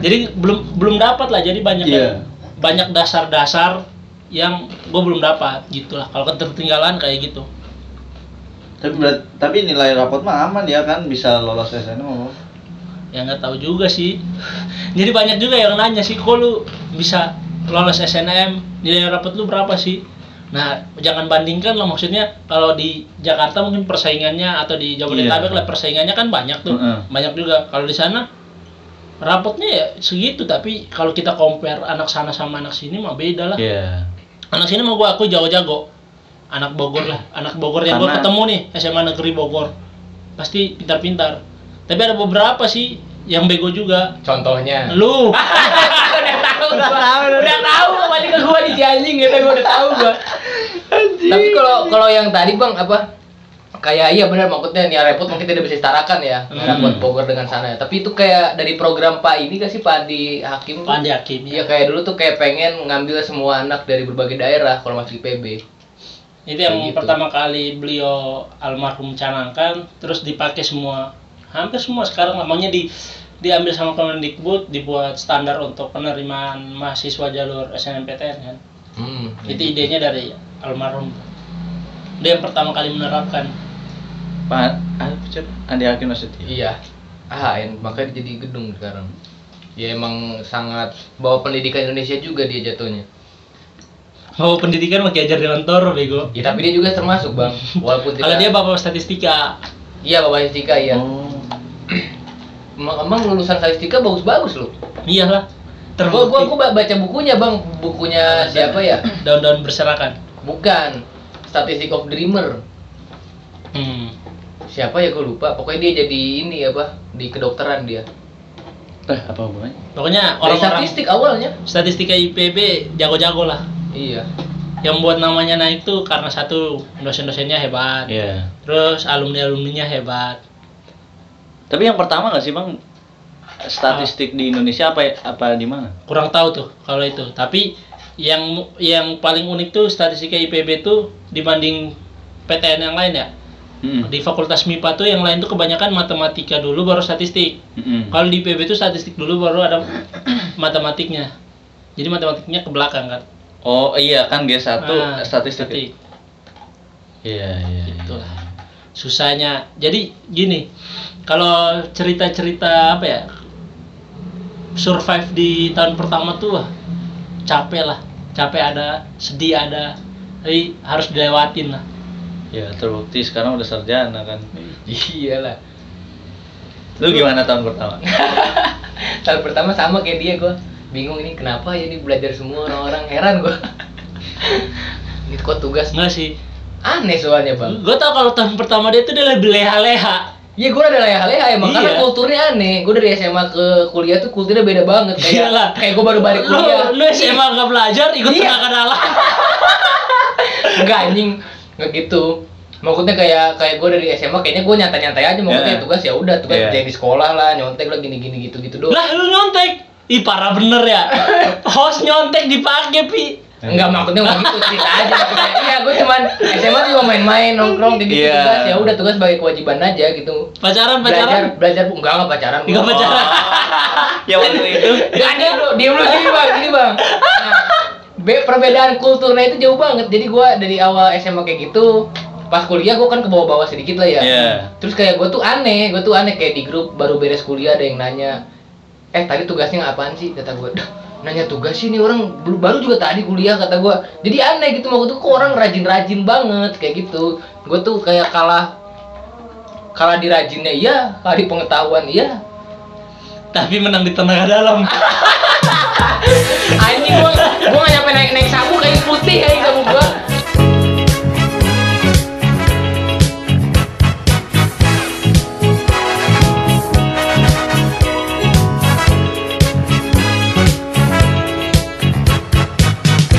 Jadi 0.00 0.32
belum 0.32 0.74
belum 0.74 0.96
dapat 0.96 1.28
lah. 1.28 1.40
Jadi 1.40 1.60
banyak 1.60 1.86
Iya. 1.86 2.24
banyak 2.56 2.90
dasar-dasar 2.90 3.84
yang 4.28 4.54
gue 4.66 5.00
belum 5.00 5.18
dapat 5.18 5.66
gitulah. 5.68 6.06
Kalau 6.06 6.24
ketertinggalan 6.26 6.96
kayak 6.96 7.24
gitu. 7.24 7.44
tapi 8.78 8.96
berat- 8.96 9.28
tapi 9.36 9.56
nilai 9.62 9.92
rapot 9.92 10.20
mah 10.20 10.48
aman 10.48 10.64
ya 10.64 10.80
kan 10.80 11.04
bisa 11.04 11.36
lolos 11.38 11.68
SNM 11.68 12.32
ya 13.10 13.28
nggak 13.28 13.36
tahu 13.38 13.60
juga 13.60 13.84
sih 13.84 14.16
jadi 14.96 15.12
banyak 15.12 15.36
juga 15.36 15.52
yang 15.54 15.76
nanya 15.76 16.00
sih 16.00 16.16
kok 16.16 16.32
lu 16.32 16.64
bisa 16.90 17.36
lolos 17.68 18.00
SNM 18.00 18.56
nilai 18.80 19.12
rapot 19.12 19.36
lu 19.36 19.44
berapa 19.44 19.76
sih 19.76 20.00
nah 20.48 20.80
jangan 20.96 21.28
bandingkan 21.28 21.76
lah 21.76 21.84
maksudnya 21.84 22.40
kalau 22.46 22.72
di 22.72 23.04
Jakarta 23.18 23.60
mungkin 23.60 23.84
persaingannya 23.84 24.48
atau 24.58 24.74
di 24.74 24.96
Jabodetabek 24.96 25.52
Iya. 25.52 25.56
lah 25.56 25.64
persaingannya 25.64 26.14
kan 26.14 26.32
banyak 26.32 26.58
tuh 26.62 26.72
Heeh. 26.72 26.98
banyak 27.06 27.32
juga 27.36 27.68
kalau 27.68 27.84
di 27.84 27.92
sana 27.92 28.32
rapotnya 29.20 29.68
ya 29.68 29.84
segitu 29.96 30.42
tapi 30.42 30.88
kalau 30.88 31.12
kita 31.12 31.32
compare 31.34 31.80
anak 31.82 32.08
sana 32.08 32.30
sama 32.30 32.58
anak 32.58 32.72
sini 32.72 32.96
mah 32.96 33.12
beda 33.12 33.44
lah 33.46 33.56
Iya. 33.56 34.08
anak 34.48 34.66
sini 34.66 34.80
mau 34.80 34.96
gua 34.96 35.14
aku 35.14 35.24
jago-jago 35.26 35.92
anak 36.48 36.72
Bogor 36.72 37.04
lah 37.04 37.20
anak 37.30 37.54
Bogor 37.54 37.84
yang 37.84 37.96
gua 37.96 38.08
Karena- 38.08 38.18
ketemu 38.18 38.40
nih 38.42 38.60
SMA 38.74 39.02
Negeri 39.04 39.30
Bogor 39.30 39.68
pasti 40.34 40.72
pintar-pintar 40.72 41.44
tapi 41.84 42.00
ada 42.00 42.14
beberapa 42.14 42.64
sih 42.64 42.96
yang 43.22 43.44
bego 43.44 43.68
juga 43.68 44.16
Contohnya. 44.20 44.88
lu 44.90 45.30
udah 45.30 46.36
tahu 46.40 46.70
gua. 46.72 47.36
Udah 47.36 47.58
tahu 47.60 47.90
balik 48.08 48.30
ke 48.30 48.38
gua 48.40 48.58
di 48.64 48.72
anjing 48.74 49.16
gitu 49.18 49.36
gua 49.38 49.52
udah 49.52 49.66
tahu 49.68 49.86
gua. 49.94 50.12
Tapi 51.20 51.46
kalau 51.52 51.76
kalau 51.86 52.08
yang 52.08 52.32
tadi 52.32 52.56
Bang 52.56 52.72
apa? 52.74 53.19
Kayak 53.80 54.12
iya 54.12 54.28
benar 54.28 54.46
maksudnya 54.46 54.86
nih 54.86 55.00
repot 55.00 55.24
mungkin 55.24 55.48
tidak 55.48 55.64
bisa 55.64 55.80
setarakan 55.80 56.20
ya 56.20 56.38
Hmm. 56.46 56.80
buat 56.80 56.96
Bogor 57.00 57.24
dengan 57.24 57.48
sana 57.48 57.72
ya. 57.72 57.76
Tapi 57.80 58.04
itu 58.04 58.12
kayak 58.12 58.54
dari 58.54 58.76
program 58.76 59.18
Pak 59.18 59.40
ini 59.40 59.56
kan 59.56 59.68
sih 59.68 59.80
Pak 59.80 60.04
Adi 60.04 60.44
Hakim. 60.44 60.84
Pandi 60.84 61.08
Hakim 61.08 61.48
Iya 61.48 61.64
kayak 61.64 61.88
dulu 61.88 62.04
tuh 62.04 62.12
kayak 62.12 62.36
pengen 62.36 62.84
ngambil 62.84 63.24
semua 63.24 63.64
anak 63.64 63.88
dari 63.88 64.04
berbagai 64.04 64.36
daerah 64.36 64.80
kalau 64.80 64.96
masuk 64.96 65.18
IPB. 65.18 65.64
itu 66.42 66.56
yang 66.56 66.72
gitu. 66.82 66.96
pertama 66.96 67.28
kali 67.28 67.76
beliau 67.76 68.48
almarhum 68.58 69.12
canangkan 69.12 69.84
terus 69.96 70.24
dipakai 70.24 70.64
semua 70.64 71.12
hampir 71.48 71.76
semua 71.76 72.02
sekarang 72.02 72.32
namanya 72.34 72.68
di 72.68 72.88
diambil 73.38 73.70
sama 73.72 73.92
Kemendikbud 73.92 74.68
dibuat 74.68 75.16
standar 75.16 75.60
untuk 75.60 75.92
penerimaan 75.92 76.72
mahasiswa 76.72 77.28
jalur 77.28 77.68
SNMPTN 77.70 78.36
kan 78.40 78.56
Hmm. 78.90 79.36
itu 79.44 79.62
idenya 79.62 80.00
dari 80.00 80.32
almarhum 80.58 81.12
dia 82.18 82.34
yang 82.34 82.42
pertama 82.42 82.72
kali 82.72 82.88
menerapkan 82.90 83.46
Pak 84.50 84.70
apa 84.98 85.14
siapa? 85.30 85.50
Andi 85.70 85.86
Hakim 85.86 86.10
Nasution. 86.10 86.42
Iya. 86.42 86.74
Ah, 87.30 87.54
yang 87.56 87.78
makanya 87.78 88.18
jadi 88.18 88.42
gedung 88.42 88.74
sekarang. 88.74 89.06
Ya 89.78 89.94
emang 89.94 90.42
sangat 90.42 90.92
bawa 91.16 91.40
pendidikan 91.40 91.86
Indonesia 91.86 92.18
juga 92.18 92.44
dia 92.44 92.60
jatuhnya. 92.64 93.06
mau 94.34 94.56
pendidikan 94.56 95.04
mau 95.04 95.12
diajar 95.12 95.36
dengan 95.36 95.60
Toro 95.62 95.92
bego 95.92 96.32
Ya 96.32 96.40
tapi 96.40 96.64
dia 96.64 96.72
juga 96.72 96.90
termasuk 96.90 97.36
bang, 97.36 97.52
walaupun 97.76 98.14
tidak. 98.14 98.24
kalau 98.24 98.36
dia 98.40 98.48
bapak 98.48 98.78
statistika 98.80 99.60
Iya 100.00 100.24
bapak 100.24 100.48
statistika 100.48 100.74
ya. 100.74 100.96
Oh. 100.96 101.28
Emang, 102.74 103.04
emang 103.04 103.20
lulusan 103.28 103.60
statistika 103.60 104.00
bagus-bagus 104.00 104.56
loh. 104.56 104.72
iyalah 105.04 105.44
Gua, 105.44 106.24
gua, 106.24 106.40
terbukti 106.40 106.44
gua 106.46 106.56
ba- 106.56 106.72
baca 106.72 106.94
bukunya 106.96 107.34
bang, 107.36 107.54
bukunya 107.78 108.24
siapa 108.48 108.80
ya? 108.80 109.04
daun-daun 109.20 109.60
berserakan 109.60 110.16
Bukan, 110.40 111.04
Statistic 111.44 111.92
of 111.92 112.08
Dreamer. 112.08 112.64
hmm. 113.76 114.08
Siapa 114.70 115.02
ya 115.02 115.10
gua 115.10 115.24
lupa. 115.26 115.48
Pokoknya 115.52 115.90
dia 115.90 116.06
jadi 116.06 116.20
ini 116.46 116.62
apa 116.62 116.94
di 117.12 117.26
kedokteran 117.26 117.84
dia. 117.84 118.06
Eh, 119.10 119.20
apa 119.26 119.42
hubungannya? 119.42 119.74
pokoknya 119.90 120.22
Dari 120.22 120.38
orang-orang 120.38 120.70
statistik 120.78 121.06
awalnya. 121.10 121.50
statistika 121.66 122.14
IPB 122.14 122.58
jago-jago 122.94 123.42
lah 123.42 123.66
Iya. 123.90 124.22
yang 124.80 125.02
buat 125.02 125.18
namanya 125.18 125.58
naik 125.58 125.82
tuh 125.82 126.06
karena 126.06 126.30
satu 126.30 126.78
dosen-dosennya 127.02 127.58
hebat 127.58 128.06
Iya. 128.06 128.46
terus 128.62 129.02
alumni-alumninya 129.02 129.82
hebat 129.82 130.46
Tapi 131.66 131.90
yang 131.90 131.98
pertama 131.98 132.30
nggak 132.30 132.38
sih 132.40 132.54
bang 132.54 132.78
statistik 133.66 134.32
di 134.32 134.54
Indonesia 134.54 134.88
apa 134.88 135.02
apa 135.20 135.58
di 135.58 135.66
mana? 135.66 135.90
kurang 136.06 136.30
tahu 136.30 136.48
tuh 136.54 136.68
kalau 136.86 137.02
itu 137.02 137.34
tapi 137.34 137.74
yang 138.14 138.40
yang 138.78 139.18
paling 139.18 139.42
unik 139.42 139.68
tuh 139.70 139.86
statistika 139.86 140.38
IPB 140.38 140.80
tuh 140.80 141.10
dibanding 141.28 141.98
PTN 142.46 142.80
yang 142.84 142.94
lain 142.94 143.12
ya 143.12 143.26
Hmm. 143.80 144.04
di 144.12 144.20
fakultas 144.20 144.68
MIPA 144.68 144.92
tuh 144.92 145.08
yang 145.08 145.24
lain 145.24 145.40
tuh 145.40 145.48
kebanyakan 145.48 145.96
matematika 145.96 146.60
dulu 146.60 146.84
baru 146.84 147.00
statistik 147.00 147.64
Mm-mm. 147.80 148.12
kalau 148.12 148.28
di 148.28 148.44
IPB 148.44 148.68
tuh 148.68 148.76
statistik 148.76 149.16
dulu 149.16 149.40
baru 149.40 149.64
ada 149.64 149.76
matematiknya 150.60 151.32
jadi 151.96 152.12
matematiknya 152.12 152.60
ke 152.60 152.68
belakang 152.68 153.08
kan 153.08 153.22
Oh 153.60 153.92
iya 153.92 154.24
kan 154.24 154.48
G1 154.48 154.88
Ah, 154.88 155.20
statistik. 155.20 155.68
statistik. 155.68 155.92
Iya 157.20 157.60
iya. 157.60 157.84
Itulah. 158.04 158.24
iya. 158.24 158.48
susahnya 158.96 159.52
jadi 159.76 160.12
gini 160.28 160.68
kalau 161.24 161.84
cerita-cerita 161.96 162.96
apa 162.96 163.04
ya 163.04 163.20
survive 164.76 165.28
di 165.32 165.72
tahun 165.72 165.96
pertama 165.96 166.36
tuh 166.36 166.60
wah, 166.60 166.68
capek 167.48 167.82
lah 167.84 167.98
capek 168.36 168.62
ada 168.74 169.08
sedih 169.16 169.56
ada 169.56 169.96
tapi 170.40 170.76
harus 170.84 171.06
dilewatin 171.12 171.72
lah 171.76 171.82
Ya 172.50 172.66
terbukti 172.74 173.22
sekarang 173.22 173.54
udah 173.54 173.64
sarjana 173.64 174.22
kan. 174.24 174.42
Iyalah. 174.84 175.56
Lu 176.98 177.08
gimana 177.08 177.42
tahun 177.42 177.64
pertama? 177.64 177.96
Tahun 179.24 179.40
pertama 179.40 179.70
sama 179.70 180.00
kayak 180.00 180.18
dia 180.18 180.34
gua 180.36 180.52
bingung 180.90 181.16
ini 181.16 181.32
kenapa 181.32 181.72
ya 181.72 181.86
ini 181.86 181.96
belajar 181.98 182.28
semua 182.30 182.66
orang-orang 182.66 183.04
heran 183.06 183.34
gua. 183.40 183.56
ini 185.26 185.36
kok 185.36 185.58
tugas 185.58 185.90
enggak 185.90 186.10
sih 186.10 186.36
aneh 186.80 187.14
soalnya 187.14 187.54
bang. 187.54 187.78
gue 187.78 187.92
tau 187.94 188.10
kalau 188.10 188.32
tahun 188.32 188.56
pertama 188.56 188.88
dia 188.88 189.04
tuh 189.04 189.12
dia 189.12 189.28
lebih 189.28 189.48
leha-leha 189.50 190.32
Iya 190.52 190.68
gue 190.70 190.82
ada 190.82 190.98
leha-leha 190.98 191.46
emang 191.54 191.70
karena 191.70 191.90
Iya. 191.90 192.00
kulturnya 192.00 192.40
aneh. 192.50 192.74
Gue 192.82 192.92
dari 192.92 193.14
SMA 193.14 193.44
ke 193.48 193.64
kuliah 193.88 194.18
tuh 194.18 194.28
kulturnya 194.28 194.60
beda 194.60 194.82
banget 194.82 195.16
kayak 195.16 195.32
Iyalah. 195.46 195.68
kayak 195.72 195.92
gue 195.94 196.04
baru 196.04 196.20
balik 196.20 196.42
lu, 196.42 196.52
kuliah. 196.52 196.88
lu 196.90 197.04
SMA 197.06 197.46
nggak 197.54 197.68
belajar 197.68 198.08
ikut 198.12 198.28
Iya. 198.30 198.40
tengah 198.42 198.60
kenalan 198.60 199.00
Enggak 200.80 200.98
anjing, 201.06 201.30
enggak 201.80 201.96
gitu. 201.96 202.44
Maksudnya 202.80 203.12
kayak 203.12 203.56
kayak 203.56 203.76
gue 203.76 203.88
dari 203.92 204.06
SMA 204.14 204.38
kayaknya 204.40 204.62
gue 204.62 204.74
nyantai-nyantai 204.76 205.24
aja 205.26 205.40
maksudnya 205.40 205.74
Iya. 205.74 205.80
tugas 205.80 206.00
ya 206.00 206.12
udah 206.12 206.36
tugas 206.38 206.56
Iya. 206.56 206.64
kerjain 206.68 206.86
di 206.86 206.94
sekolah 206.94 207.30
lah, 207.32 207.50
nyontek 207.54 207.88
lah 207.88 207.98
gini-gini 207.98 208.36
gitu-gitu 208.42 208.76
doang. 208.76 208.92
lah 208.92 209.04
lu 209.10 209.24
nyontek 209.26 209.84
ih 210.06 210.20
parah 210.20 210.52
bener 210.52 210.82
ya 210.82 211.02
host 211.76 212.02
nyontek 212.02 212.44
dipakai 212.46 213.04
pi 213.06 213.24
Enggak 213.60 213.92
maksudnya 213.92 214.24
nggak 214.24 214.40
gitu 214.40 214.58
cerita 214.64 214.88
aja 214.90 215.12
maksudnya. 215.12 215.50
Iya, 215.60 215.76
gue 215.84 215.94
cuman 215.94 216.20
SMA 216.56 216.80
cuma 216.88 217.02
main-main 217.04 217.52
nongkrong 217.52 218.00
gitu 218.00 218.12
Iya. 218.18 218.32
tugas 218.40 218.60
ya 218.64 218.74
udah 218.74 218.94
tugas 218.96 219.14
sebagai 219.14 219.36
kewajiban 219.36 219.76
aja 219.78 220.06
gitu. 220.10 220.36
pacaran 220.56 221.04
Belajar 221.04 221.28
pacaran 221.28 221.44
belajar 221.60 221.84
enggak 221.86 222.12
enggak 222.16 222.30
pacaran. 222.32 222.60
Enggak 222.64 222.84
pacaran. 222.88 223.24
ya 224.32 224.36
waktu 224.40 224.64
itu. 224.64 224.90
Enggak 225.12 225.32
dia 225.36 225.50
lu, 225.52 225.66
dia 225.76 225.88
lu 225.92 226.00
gini 226.00 226.28
bang, 226.32 226.48
gini 226.56 226.68
bang. 226.72 226.92
Nah, 226.96 227.52
be- 228.22 228.44
perbedaan 228.44 229.00
kulturnya 229.00 229.52
itu 229.52 229.56
jauh 229.60 229.78
banget. 229.80 230.12
Jadi 230.12 230.24
gua 230.28 230.56
dari 230.60 230.76
awal 230.80 231.16
SMA 231.16 231.42
kayak 231.44 231.70
gitu, 231.70 232.08
pas 232.52 232.68
kuliah 232.68 232.96
gua 233.00 233.08
kan 233.08 233.20
ke 233.24 233.28
bawah-bawah 233.28 233.66
sedikit 233.66 234.00
lah 234.00 234.08
ya. 234.08 234.20
Iya. 234.20 234.48
Terus 234.78 234.94
kayak 234.94 235.16
gua 235.16 235.28
tuh 235.32 235.40
aneh, 235.40 235.90
gua 235.92 236.02
tuh 236.04 236.14
aneh 236.14 236.36
kayak 236.36 236.54
di 236.56 236.62
grup 236.68 236.94
baru 236.94 237.16
beres 237.16 237.42
kuliah 237.42 237.74
ada 237.74 237.84
yang 237.84 237.96
nanya, 237.96 238.46
eh 239.16 239.24
tadi 239.24 239.48
tugasnya 239.48 239.84
apaan 239.84 240.14
sih? 240.14 240.36
Kata 240.36 240.54
"Dah, 240.54 240.88
nanya 241.24 241.48
tugas 241.48 241.76
sih 241.76 241.88
nih 241.88 242.00
orang 242.00 242.44
baru, 242.44 242.84
juga 242.84 243.00
tadi 243.00 243.24
kuliah 243.24 243.56
kata 243.56 243.80
gua. 243.80 244.04
Jadi 244.20 244.36
aneh 244.38 244.68
gitu 244.78 244.92
maksud 244.92 245.16
tuh 245.16 245.18
kok 245.18 245.32
orang 245.32 245.52
rajin-rajin 245.56 246.22
banget 246.28 246.72
kayak 246.76 247.06
gitu. 247.06 247.40
Gua 247.64 247.80
tuh 247.80 248.00
kayak 248.00 248.32
kalah 248.32 248.80
kalah 249.90 250.16
di 250.16 250.32
rajinnya 250.32 250.72
iya, 250.72 250.96
kalah 251.20 251.36
di 251.36 251.44
pengetahuan 251.44 252.08
iya. 252.08 252.40
tapi 253.50 253.82
menang 253.82 254.06
di 254.06 254.14
tenaga 254.14 254.46
dalam 254.46 254.86
Anjing 256.78 257.16
gua 257.20 257.32
gua 257.70 257.80
gak 257.84 257.92
nyampe 257.96 258.10
naik 258.12 258.30
naik 258.36 258.48
sabu 258.52 258.76
kayak 258.78 259.00
putih 259.04 259.36
kayak 259.44 259.58
sabu 259.64 259.80
gua. 259.84 260.29